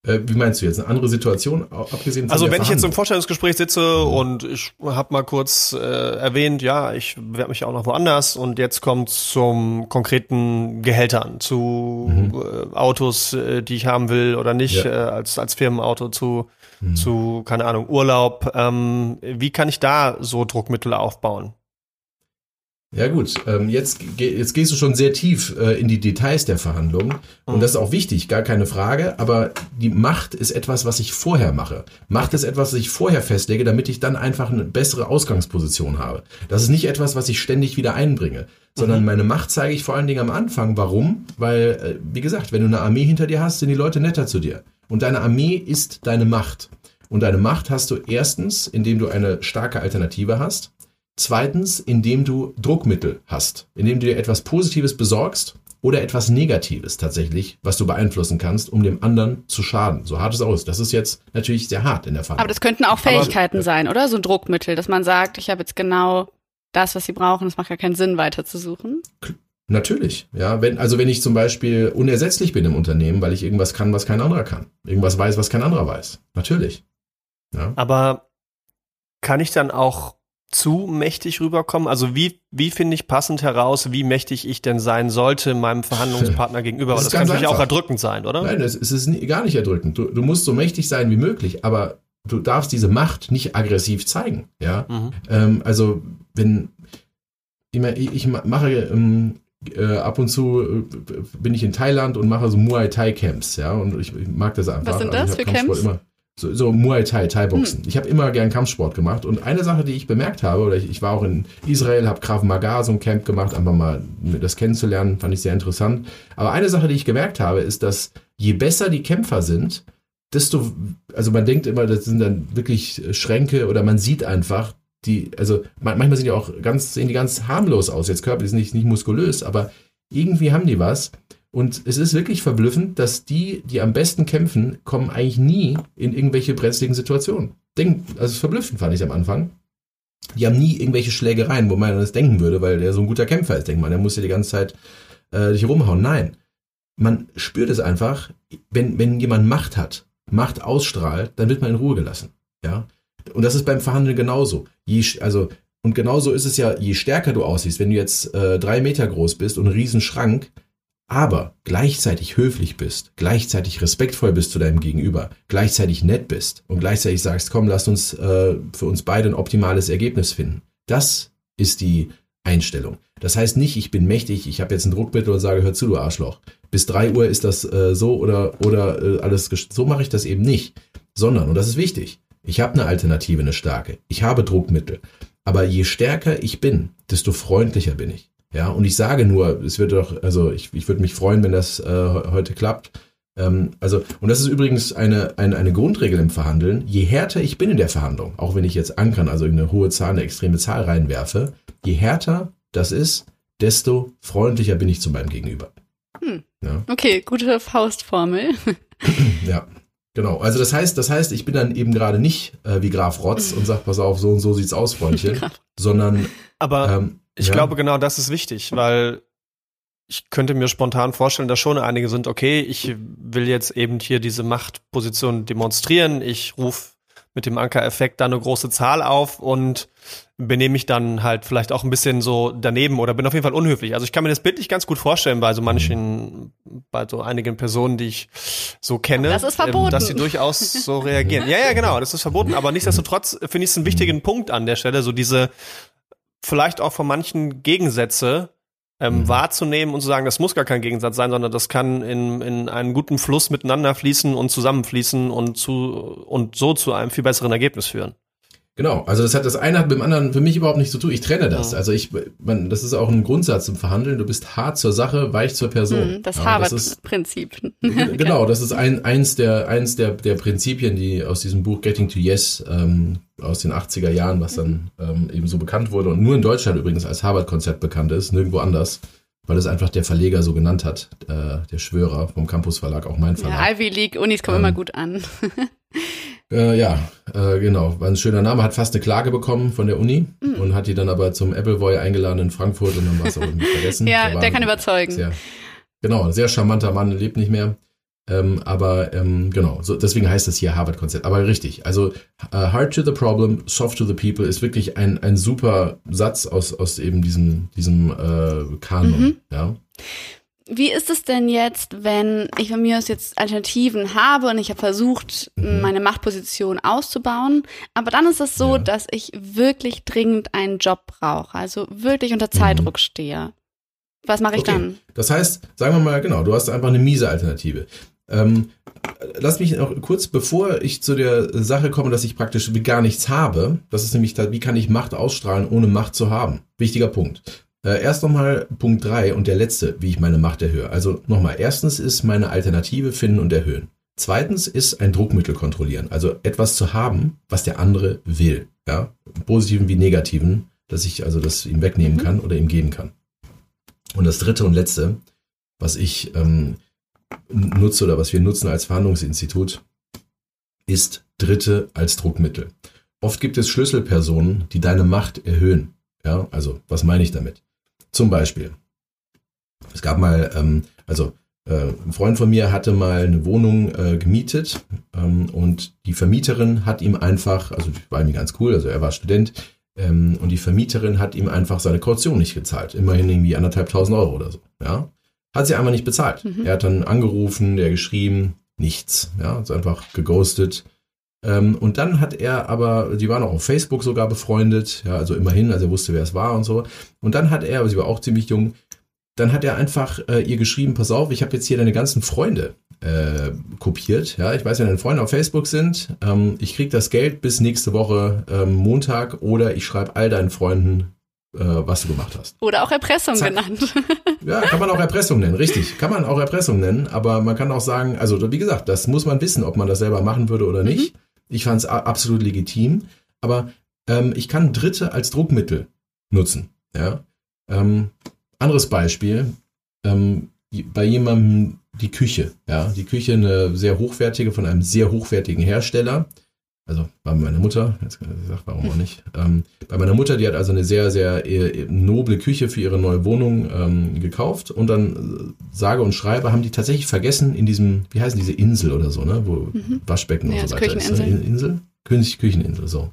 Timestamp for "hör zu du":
175.64-175.98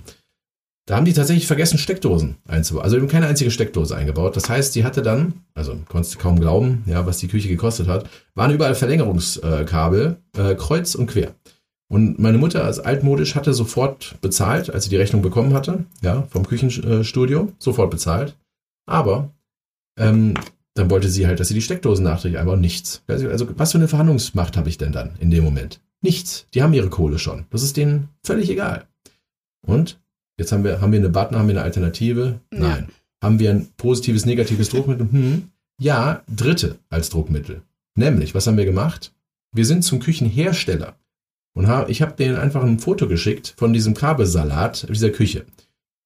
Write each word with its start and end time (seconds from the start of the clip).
Da 0.86 0.96
haben 0.96 1.04
die 1.04 1.12
tatsächlich 1.12 1.46
vergessen, 1.46 1.76
Steckdosen 1.76 2.36
einzubauen. 2.48 2.82
Also 2.82 2.96
eben 2.96 3.08
keine 3.08 3.26
einzige 3.26 3.50
Steckdose 3.50 3.94
eingebaut. 3.94 4.34
Das 4.36 4.48
heißt, 4.48 4.72
sie 4.72 4.84
hatte 4.84 5.02
dann, 5.02 5.34
also 5.52 5.76
konntest 5.86 6.14
du 6.14 6.18
kaum 6.18 6.40
glauben, 6.40 6.82
ja, 6.86 7.04
was 7.04 7.18
die 7.18 7.28
Küche 7.28 7.48
gekostet 7.48 7.88
hat, 7.88 8.08
waren 8.34 8.54
überall 8.54 8.74
Verlängerungskabel, 8.74 10.16
äh, 10.38 10.54
kreuz 10.54 10.94
und 10.94 11.08
quer. 11.08 11.34
Und 11.90 12.18
meine 12.18 12.38
Mutter 12.38 12.64
als 12.64 12.80
altmodisch 12.80 13.34
hatte 13.34 13.54
sofort 13.54 14.16
bezahlt, 14.20 14.70
als 14.70 14.84
sie 14.84 14.90
die 14.90 14.96
Rechnung 14.96 15.22
bekommen 15.22 15.54
hatte, 15.54 15.84
ja, 16.02 16.22
vom 16.30 16.46
Küchenstudio, 16.46 17.52
sofort 17.58 17.90
bezahlt. 17.90 18.36
Aber 18.86 19.30
ähm, 19.98 20.34
dann 20.74 20.90
wollte 20.90 21.08
sie 21.08 21.26
halt, 21.26 21.40
dass 21.40 21.48
sie 21.48 21.54
die 21.54 21.62
Steckdosen 21.62 22.04
nachträglich 22.04 22.38
einbauen. 22.38 22.60
Nichts. 22.60 23.02
Also, 23.08 23.48
was 23.56 23.72
für 23.72 23.78
eine 23.78 23.88
Verhandlungsmacht 23.88 24.56
habe 24.56 24.68
ich 24.68 24.78
denn 24.78 24.92
dann 24.92 25.16
in 25.18 25.30
dem 25.30 25.44
Moment? 25.44 25.80
Nichts. 26.02 26.46
Die 26.54 26.62
haben 26.62 26.74
ihre 26.74 26.90
Kohle 26.90 27.18
schon. 27.18 27.46
Das 27.50 27.62
ist 27.62 27.76
denen 27.76 28.08
völlig 28.22 28.50
egal. 28.50 28.86
Und 29.66 29.98
jetzt 30.38 30.52
haben 30.52 30.64
wir, 30.64 30.80
haben 30.80 30.92
wir 30.92 31.00
eine 31.00 31.08
Button, 31.08 31.36
haben 31.36 31.48
wir 31.48 31.54
eine 31.54 31.64
Alternative? 31.64 32.40
Nein. 32.50 32.86
Ja. 32.88 32.94
Haben 33.26 33.38
wir 33.40 33.50
ein 33.50 33.68
positives, 33.76 34.26
negatives 34.26 34.68
Druckmittel? 34.68 35.08
Hm. 35.10 35.50
Ja, 35.80 36.22
dritte 36.28 36.78
als 36.90 37.08
Druckmittel. 37.08 37.62
Nämlich, 37.96 38.34
was 38.34 38.46
haben 38.46 38.56
wir 38.56 38.64
gemacht? 38.64 39.12
Wir 39.52 39.66
sind 39.66 39.82
zum 39.82 39.98
Küchenhersteller 39.98 40.94
und 41.58 41.66
hab, 41.66 41.90
ich 41.90 42.02
habe 42.02 42.12
denen 42.12 42.36
einfach 42.36 42.62
ein 42.62 42.78
Foto 42.78 43.08
geschickt 43.08 43.54
von 43.56 43.72
diesem 43.72 43.92
Kabelsalat 43.92 44.86
dieser 44.88 45.10
Küche. 45.10 45.44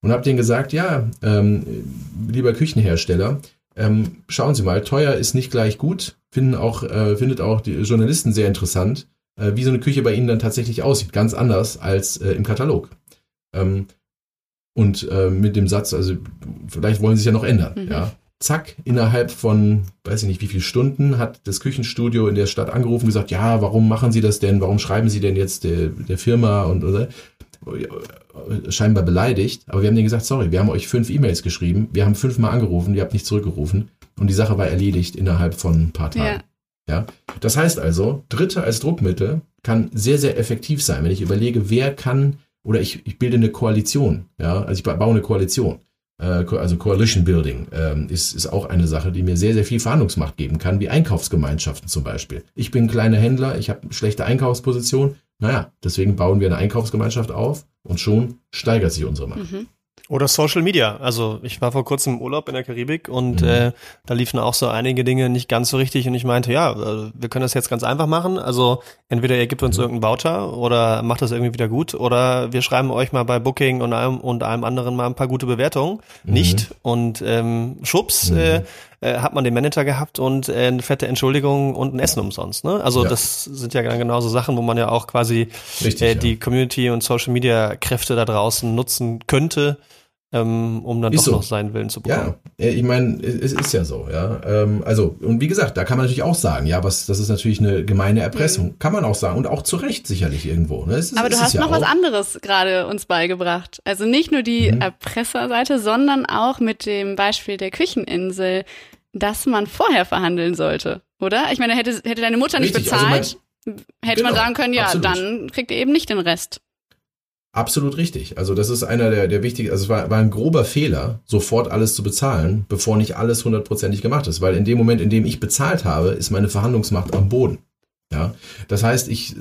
Und 0.01 0.11
habe 0.11 0.23
denen 0.23 0.39
gesagt, 0.39 0.73
ja, 0.73 1.11
ähm, 1.21 1.67
lieber 2.27 2.55
Küchenhersteller, 2.55 3.39
ähm, 3.77 4.23
schauen 4.29 4.55
Sie 4.55 4.63
mal, 4.63 4.83
teuer 4.83 5.13
ist 5.13 5.35
nicht 5.35 5.51
gleich 5.51 5.77
gut, 5.77 6.17
finden 6.31 6.55
auch, 6.55 6.83
äh, 6.85 7.19
findet 7.19 7.43
auch 7.43 7.61
die 7.61 7.75
Journalisten 7.75 8.33
sehr 8.33 8.49
interessant, 8.49 9.09
äh, 9.39 9.53
wie 9.55 9.63
so 9.63 9.69
eine 9.69 9.81
Küche 9.81 10.01
bei 10.01 10.15
Ihnen 10.15 10.27
dann 10.27 10.39
tatsächlich 10.39 10.83
aussieht. 10.83 11.13
Ganz 11.13 11.35
anders 11.35 11.79
als 11.79 12.17
äh, 12.17 12.33
im 12.33 12.45
Katalog. 12.45 12.89
Ähm, 13.55 13.89
und 14.73 15.07
äh, 15.11 15.29
mit 15.29 15.55
dem 15.55 15.69
Satz, 15.69 15.93
also 15.93 16.17
vielleicht 16.67 17.03
wollen 17.03 17.17
Sie 17.17 17.25
sich 17.25 17.27
ja 17.27 17.33
noch 17.33 17.45
ändern. 17.45 17.75
Mhm. 17.77 17.91
Ja 17.91 18.13
zack, 18.43 18.77
innerhalb 18.85 19.31
von, 19.31 19.83
weiß 20.05 20.23
ich 20.23 20.29
nicht 20.29 20.41
wie 20.41 20.47
viele 20.47 20.63
Stunden, 20.63 21.19
hat 21.19 21.41
das 21.45 21.61
Küchenstudio 21.61 22.29
in 22.29 22.35
der 22.35 22.47
Stadt 22.47 22.71
angerufen 22.71 23.05
und 23.05 23.09
gesagt, 23.09 23.31
ja, 23.31 23.63
warum 23.63 23.89
machen 23.89 24.13
Sie 24.13 24.21
das 24.21 24.39
denn? 24.39 24.61
Warum 24.61 24.79
schreiben 24.79 25.09
Sie 25.09 25.21
denn 25.21 25.37
jetzt 25.37 25.65
der, 25.65 25.89
der 25.89 26.19
Firma 26.19 26.65
und 26.65 26.85
oder? 26.85 27.09
Scheinbar 28.71 29.05
beleidigt, 29.05 29.63
aber 29.69 29.83
wir 29.83 29.89
haben 29.89 29.95
denen 29.95 30.07
gesagt, 30.07 30.25
sorry, 30.25 30.51
wir 30.51 30.59
haben 30.59 30.71
euch 30.71 30.89
fünf 30.89 31.11
E-Mails 31.11 31.43
geschrieben, 31.43 31.89
wir 31.93 32.05
haben 32.05 32.17
fünfmal 32.17 32.51
angerufen, 32.51 32.95
ihr 32.95 33.03
habt 33.03 33.13
nicht 33.13 33.27
zurückgerufen 33.27 33.91
und 34.19 34.27
die 34.27 34.35
Sache 34.35 34.59
war 34.59 34.67
erledigt 34.67 35.15
innerhalb 35.15 35.55
von 35.55 35.75
ein 35.75 35.93
paar 35.93 36.11
Tagen. 36.11 36.43
Ja. 36.89 36.95
ja. 36.95 37.07
Das 37.41 37.57
heißt 37.57 37.79
also, 37.79 38.25
Dritte 38.29 38.65
als 38.65 38.81
Druckmittel 38.81 39.43
kann 39.63 39.91
sehr, 39.95 40.19
sehr 40.19 40.39
effektiv 40.39 40.83
sein, 40.83 41.05
wenn 41.05 41.13
ich 41.13 41.21
überlege, 41.21 41.71
wer 41.71 41.95
kann 41.95 42.39
oder 42.65 42.81
ich, 42.81 43.07
ich 43.07 43.19
bilde 43.19 43.37
eine 43.37 43.51
Koalition, 43.51 44.25
ja, 44.41 44.63
also 44.63 44.79
ich 44.79 44.83
baue 44.83 45.11
eine 45.11 45.21
Koalition 45.21 45.79
also 46.23 46.77
Coalition 46.77 47.25
Building, 47.25 47.67
ähm, 47.73 48.09
ist, 48.09 48.35
ist 48.35 48.47
auch 48.47 48.67
eine 48.67 48.87
Sache, 48.87 49.11
die 49.11 49.23
mir 49.23 49.37
sehr, 49.37 49.55
sehr 49.55 49.65
viel 49.65 49.81
Verhandlungsmacht 49.81 50.37
geben 50.37 50.59
kann, 50.59 50.79
wie 50.81 50.89
Einkaufsgemeinschaften 50.89 51.89
zum 51.89 52.05
Beispiel. 52.05 52.45
Ich 52.55 52.71
bin 52.71 52.85
ein 52.85 52.89
kleiner 52.89 53.17
Händler, 53.17 53.59
ich 53.59 53.71
habe 53.71 53.93
schlechte 53.93 54.25
Einkaufsposition. 54.25 55.17
Naja, 55.39 55.73
deswegen 55.83 56.15
bauen 56.15 56.39
wir 56.39 56.47
eine 56.47 56.57
Einkaufsgemeinschaft 56.57 57.33
auf 57.33 57.67
und 57.83 57.99
schon 57.99 58.37
steigert 58.53 58.93
sich 58.93 59.05
unsere 59.05 59.29
Macht. 59.29 59.51
Mhm. 59.51 59.67
Oder 60.09 60.29
Social 60.29 60.63
Media. 60.63 60.97
Also 60.97 61.39
ich 61.43 61.61
war 61.61 61.73
vor 61.73 61.85
kurzem 61.85 62.15
im 62.15 62.21
Urlaub 62.21 62.49
in 62.49 62.55
der 62.55 62.65
Karibik 62.65 63.09
und 63.09 63.41
mhm. 63.41 63.49
äh, 63.49 63.73
da 64.05 64.15
liefen 64.15 64.39
auch 64.39 64.55
so 64.55 64.69
einige 64.69 65.05
Dinge 65.05 65.29
nicht 65.29 65.49
ganz 65.49 65.71
so 65.71 65.77
richtig 65.77 66.07
und 66.07 66.15
ich 66.15 66.25
meinte, 66.25 66.53
ja, 66.53 66.73
äh, 66.73 67.11
wir 67.15 67.29
können 67.29 67.43
das 67.43 67.55
jetzt 67.55 67.71
ganz 67.71 67.83
einfach 67.83 68.07
machen. 68.07 68.39
Also 68.39 68.83
entweder 69.09 69.37
ihr 69.37 69.47
gebt 69.47 69.63
uns 69.63 69.79
mhm. 69.79 69.85
irgendeinen 69.85 70.13
Voucher 70.13 70.57
oder 70.57 71.03
macht 71.03 71.23
das 71.23 71.31
irgendwie 71.31 71.53
wieder 71.53 71.69
gut 71.69 71.95
oder 71.95 72.53
wir 72.53 72.63
schreiben 72.63 72.91
euch 72.91 73.13
mal 73.13 73.25
bei 73.25 73.39
Booking 73.39 73.81
und 73.81 73.93
einem 73.93 74.19
und 74.19 74.43
einem 74.43 74.65
anderen 74.65 74.97
mal 74.97 75.07
ein 75.07 75.15
paar 75.15 75.29
gute 75.29 75.47
Bewertungen. 75.47 76.01
Mhm. 76.25 76.33
Nicht. 76.33 76.75
Und 76.83 77.23
ähm, 77.25 77.79
schubs 77.83 78.31
mhm. 78.31 78.39
äh, 78.39 78.63
äh, 79.03 79.19
hat 79.19 79.35
man 79.35 79.45
den 79.45 79.53
Manager 79.53 79.85
gehabt 79.85 80.19
und 80.19 80.49
äh, 80.49 80.69
eine 80.69 80.83
fette 80.83 81.07
Entschuldigung 81.07 81.75
und 81.75 81.95
ein 81.95 81.99
Essen 81.99 82.21
umsonst. 82.21 82.65
Ne? 82.65 82.83
Also 82.83 83.03
ja. 83.03 83.11
das 83.11 83.45
sind 83.45 83.75
ja 83.75 83.83
genauso 83.83 84.29
Sachen, 84.29 84.57
wo 84.57 84.63
man 84.63 84.79
ja 84.79 84.89
auch 84.89 85.07
quasi 85.07 85.49
Richtig, 85.85 86.03
äh, 86.03 86.15
die 86.15 86.33
ja. 86.33 86.37
Community 86.39 86.89
und 86.89 87.03
Social 87.03 87.33
Media 87.33 87.77
Kräfte 87.77 88.17
da 88.17 88.25
draußen 88.25 88.75
nutzen 88.75 89.27
könnte 89.27 89.79
ähm, 90.35 90.83
um 90.85 91.03
dann 91.03 91.13
ist 91.13 91.27
doch 91.27 91.33
so. 91.33 91.37
noch 91.37 91.43
seinen 91.43 91.75
Willen 91.75 91.91
zu 91.91 92.01
bekommen. 92.01 92.35
Ja, 92.59 92.69
ich 92.69 92.83
meine, 92.83 93.23
es 93.23 93.53
ist 93.53 93.73
ja 93.73 93.85
so, 93.85 94.09
ja. 94.11 94.41
Ähm, 94.47 94.83
also, 94.85 95.15
und 95.21 95.43
wie 95.43 95.47
gesagt, 95.47 95.77
da 95.77 95.85
kann 95.85 95.99
man 95.99 96.07
natürlich 96.07 96.23
auch 96.23 96.35
sagen, 96.35 96.67
ja, 96.67 96.83
was, 96.83 97.05
das 97.05 97.19
ist 97.19 97.29
natürlich 97.29 97.61
eine 97.61 97.85
gemeine 97.85 98.21
Erpressung. 98.21 98.69
Mhm. 98.69 98.79
Kann 98.79 98.95
man 98.95 99.05
auch 99.05 99.15
sagen 99.15 99.37
und 99.37 99.47
auch 99.47 99.61
zu 99.61 99.77
Recht 99.77 100.07
sicherlich 100.07 100.47
irgendwo. 100.47 100.87
Ne? 100.87 100.97
Ist, 100.97 101.19
Aber 101.19 101.29
du 101.29 101.39
hast 101.39 101.53
ja 101.53 101.61
noch 101.61 101.71
was 101.71 101.83
anderes 101.83 102.39
gerade 102.41 102.87
uns 102.87 103.05
beigebracht. 103.05 103.83
Also 103.85 104.07
nicht 104.07 104.33
nur 104.33 104.43
die 104.43 104.73
mhm. 104.73 104.81
Erpresserseite, 104.81 105.79
sondern 105.79 106.25
auch 106.25 106.61
mit 106.61 106.87
dem 106.87 107.15
Beispiel 107.15 107.59
der 107.59 107.71
Kücheninsel, 107.71 108.65
dass 109.13 109.47
man 109.47 109.67
vorher 109.67 110.05
verhandeln 110.05 110.55
sollte, 110.55 111.03
oder? 111.21 111.53
Ich 111.53 111.59
meine, 111.59 111.75
hätte, 111.75 112.01
hätte 112.05 112.23
deine 112.23 112.37
Mutter 112.37 112.59
Richtig, 112.59 112.85
nicht 112.85 112.93
also 112.93 113.05
bezahlt, 113.05 113.23
also 113.23 113.39
mein, 113.67 113.85
hätte 114.05 114.23
genau, 114.23 114.31
man 114.31 114.35
sagen 114.37 114.55
können, 114.55 114.75
ja, 114.75 114.85
absolut. 114.85 115.05
dann 115.05 115.51
kriegt 115.51 115.71
ihr 115.71 115.77
eben 115.77 115.93
nicht 115.93 116.09
den 116.09 116.19
Rest. 116.19 116.61
Absolut 117.55 117.99
richtig. 117.99 118.39
Also 118.39 118.55
das 118.55 118.71
ist 118.71 118.83
einer 118.83 119.11
der, 119.11 119.29
der 119.29 119.43
wichtigen, 119.43 119.71
also 119.71 119.85
es 119.85 119.89
war, 119.91 120.09
war 120.09 120.19
ein 120.19 120.31
grober 120.31 120.65
Fehler, 120.65 121.21
sofort 121.27 121.71
alles 121.71 121.95
zu 121.95 122.03
bezahlen, 122.03 122.65
bevor 122.69 122.97
nicht 122.97 123.17
alles 123.17 123.45
hundertprozentig 123.45 124.01
gemacht 124.01 124.27
ist. 124.27 124.41
Weil 124.41 124.57
in 124.57 124.65
dem 124.65 124.79
Moment, 124.79 125.03
in 125.03 125.11
dem 125.11 125.27
ich 125.27 125.39
bezahlt 125.39 125.85
habe, 125.85 126.09
ist 126.09 126.31
meine 126.31 126.49
Verhandlungsmacht 126.49 127.15
am 127.15 127.29
Boden. 127.29 127.59
Ja, 128.11 128.35
das 128.69 128.83
heißt, 128.83 129.09
ich 129.09 129.37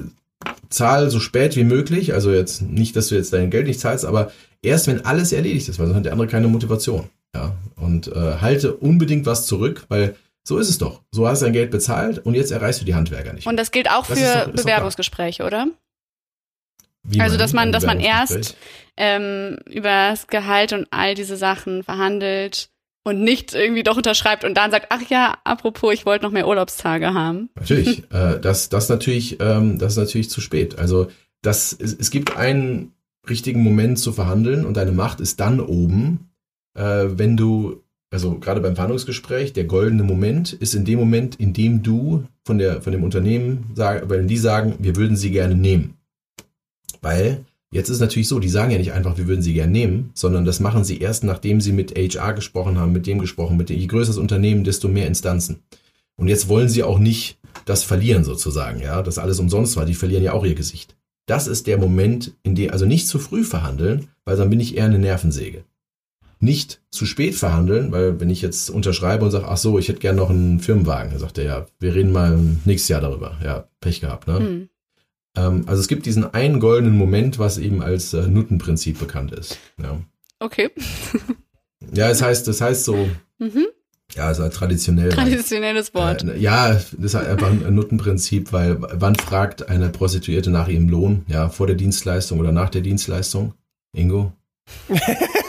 zahle 0.69 1.09
so 1.09 1.21
spät 1.21 1.55
wie 1.55 1.63
möglich, 1.63 2.13
also 2.13 2.31
jetzt 2.31 2.61
nicht, 2.61 2.95
dass 2.97 3.07
du 3.07 3.15
jetzt 3.15 3.31
dein 3.31 3.49
Geld 3.49 3.67
nicht 3.67 3.79
zahlst, 3.79 4.05
aber 4.05 4.31
erst 4.61 4.87
wenn 4.87 5.05
alles 5.05 5.31
erledigt 5.31 5.69
ist, 5.69 5.79
weil 5.79 5.87
sonst 5.87 5.97
hat 5.97 6.05
der 6.05 6.13
andere 6.13 6.27
keine 6.27 6.47
Motivation. 6.47 7.09
Ja, 7.35 7.55
und 7.77 8.07
äh, 8.07 8.37
halte 8.41 8.75
unbedingt 8.75 9.25
was 9.25 9.45
zurück, 9.45 9.85
weil 9.87 10.15
so 10.43 10.57
ist 10.57 10.69
es 10.69 10.77
doch. 10.77 11.01
So 11.11 11.27
hast 11.27 11.41
du 11.41 11.45
dein 11.45 11.53
Geld 11.53 11.71
bezahlt 11.71 12.19
und 12.19 12.33
jetzt 12.33 12.51
erreichst 12.51 12.81
du 12.81 12.85
die 12.85 12.95
Handwerker 12.95 13.33
nicht. 13.33 13.47
Und 13.47 13.57
das 13.57 13.71
gilt 13.71 13.89
auch 13.89 14.05
das 14.05 14.19
für 14.19 14.45
doch, 14.45 14.53
Bewerbungsgespräche, 14.53 15.43
oder? 15.43 15.67
Wie 17.03 17.19
also, 17.19 17.37
dass 17.37 17.53
man, 17.53 17.71
dass 17.71 17.85
man 17.85 17.99
erst 17.99 18.55
ähm, 18.97 19.57
über 19.67 20.09
das 20.09 20.27
Gehalt 20.27 20.73
und 20.73 20.87
all 20.91 21.15
diese 21.15 21.35
Sachen 21.37 21.83
verhandelt 21.83 22.69
und 23.03 23.21
nicht 23.21 23.55
irgendwie 23.55 23.83
doch 23.83 23.97
unterschreibt 23.97 24.43
und 24.43 24.55
dann 24.55 24.71
sagt, 24.71 24.87
ach 24.89 25.01
ja, 25.09 25.37
apropos, 25.43 25.93
ich 25.93 26.05
wollte 26.05 26.23
noch 26.23 26.31
mehr 26.31 26.47
Urlaubstage 26.47 27.13
haben. 27.13 27.49
Natürlich, 27.55 28.03
äh, 28.11 28.39
das, 28.39 28.69
das 28.69 28.89
natürlich, 28.89 29.39
ähm, 29.39 29.79
das 29.79 29.93
ist 29.93 29.97
natürlich 29.97 30.29
zu 30.29 30.41
spät. 30.41 30.77
Also 30.77 31.07
das, 31.41 31.73
es, 31.73 31.93
es 31.93 32.11
gibt 32.11 32.35
einen 32.37 32.93
richtigen 33.27 33.63
Moment 33.63 33.99
zu 33.99 34.13
verhandeln 34.13 34.65
und 34.65 34.77
deine 34.77 34.91
Macht 34.91 35.19
ist 35.19 35.39
dann 35.39 35.59
oben, 35.59 36.30
äh, 36.73 37.07
wenn 37.09 37.37
du, 37.37 37.81
also 38.11 38.39
gerade 38.39 38.61
beim 38.61 38.75
Verhandlungsgespräch, 38.75 39.53
der 39.53 39.65
goldene 39.65 40.03
Moment 40.03 40.53
ist 40.53 40.75
in 40.75 40.85
dem 40.85 40.99
Moment, 40.99 41.35
in 41.35 41.53
dem 41.53 41.83
du 41.83 42.25
von 42.45 42.57
der, 42.57 42.81
von 42.81 42.91
dem 42.91 43.03
Unternehmen 43.03 43.71
sag, 43.75 44.09
weil 44.09 44.25
die 44.25 44.37
sagen, 44.37 44.75
wir 44.79 44.95
würden 44.95 45.15
sie 45.15 45.31
gerne 45.31 45.55
nehmen. 45.55 45.95
Weil 47.01 47.45
jetzt 47.71 47.89
ist 47.89 47.99
natürlich 47.99 48.27
so, 48.27 48.39
die 48.39 48.49
sagen 48.49 48.71
ja 48.71 48.77
nicht 48.77 48.93
einfach, 48.93 49.17
wir 49.17 49.27
würden 49.27 49.41
sie 49.41 49.53
gerne 49.53 49.71
nehmen, 49.71 50.11
sondern 50.13 50.45
das 50.45 50.59
machen 50.59 50.83
sie 50.83 50.99
erst, 50.99 51.23
nachdem 51.23 51.61
sie 51.61 51.71
mit 51.71 51.97
HR 51.97 52.33
gesprochen 52.33 52.77
haben, 52.77 52.91
mit 52.91 53.07
dem 53.07 53.19
gesprochen, 53.19 53.57
mit 53.57 53.69
dem, 53.69 53.79
je 53.79 53.87
größer 53.87 54.11
das 54.11 54.17
Unternehmen, 54.17 54.63
desto 54.63 54.87
mehr 54.87 55.07
Instanzen. 55.07 55.63
Und 56.17 56.27
jetzt 56.27 56.49
wollen 56.49 56.69
sie 56.69 56.83
auch 56.83 56.99
nicht 56.99 57.39
das 57.65 57.83
verlieren 57.83 58.23
sozusagen, 58.23 58.81
ja, 58.81 59.01
dass 59.01 59.17
alles 59.17 59.39
umsonst 59.39 59.75
war. 59.75 59.85
Die 59.85 59.95
verlieren 59.95 60.23
ja 60.23 60.33
auch 60.33 60.45
ihr 60.45 60.55
Gesicht. 60.55 60.95
Das 61.25 61.47
ist 61.47 61.67
der 61.67 61.77
Moment, 61.77 62.33
in 62.43 62.55
dem, 62.55 62.71
also 62.71 62.85
nicht 62.85 63.07
zu 63.07 63.19
früh 63.19 63.43
verhandeln, 63.43 64.09
weil 64.25 64.37
dann 64.37 64.49
bin 64.49 64.59
ich 64.59 64.75
eher 64.75 64.85
eine 64.85 64.99
Nervensäge. 64.99 65.63
Nicht 66.43 66.81
zu 66.89 67.05
spät 67.05 67.35
verhandeln, 67.35 67.91
weil 67.91 68.19
wenn 68.19 68.31
ich 68.31 68.41
jetzt 68.41 68.71
unterschreibe 68.71 69.23
und 69.23 69.29
sage, 69.29 69.47
ach 69.47 69.57
so, 69.57 69.77
ich 69.77 69.87
hätte 69.87 69.99
gern 69.99 70.15
noch 70.15 70.31
einen 70.31 70.59
Firmenwagen, 70.59 71.11
dann 71.11 71.19
sagt 71.19 71.37
er 71.37 71.43
ja, 71.43 71.65
wir 71.79 71.93
reden 71.93 72.11
mal 72.11 72.37
nächstes 72.65 72.89
Jahr 72.89 72.99
darüber. 72.99 73.37
Ja, 73.43 73.67
Pech 73.79 74.01
gehabt, 74.01 74.27
ne? 74.27 74.39
Hm. 74.39 74.69
Ähm, 75.37 75.63
also 75.67 75.79
es 75.79 75.87
gibt 75.87 76.07
diesen 76.07 76.33
einen 76.33 76.59
goldenen 76.59 76.97
Moment, 76.97 77.37
was 77.37 77.59
eben 77.59 77.83
als 77.83 78.13
äh, 78.13 78.27
Nuttenprinzip 78.27 78.99
bekannt 78.99 79.31
ist. 79.33 79.59
Ja. 79.81 79.99
Okay. 80.39 80.71
ja, 81.93 82.09
es 82.09 82.23
heißt, 82.23 82.47
das 82.47 82.59
heißt 82.59 82.85
so, 82.85 83.07
mhm. 83.37 83.67
ja, 84.15 84.25
also 84.25 84.49
traditionell. 84.49 85.09
Traditionelles 85.09 85.93
Wort. 85.93 86.23
Äh, 86.23 86.39
ja, 86.39 86.73
das 86.73 86.93
ist 86.93 87.13
halt 87.13 87.27
einfach 87.27 87.51
ein 87.51 87.75
Nuttenprinzip, 87.75 88.51
weil 88.51 88.77
wann 88.79 89.15
fragt 89.15 89.69
eine 89.69 89.89
Prostituierte 89.89 90.49
nach 90.49 90.67
ihrem 90.67 90.89
Lohn? 90.89 91.23
Ja, 91.27 91.49
vor 91.49 91.67
der 91.67 91.75
Dienstleistung 91.75 92.39
oder 92.39 92.51
nach 92.51 92.69
der 92.69 92.81
Dienstleistung? 92.81 93.53
Ingo? 93.93 94.33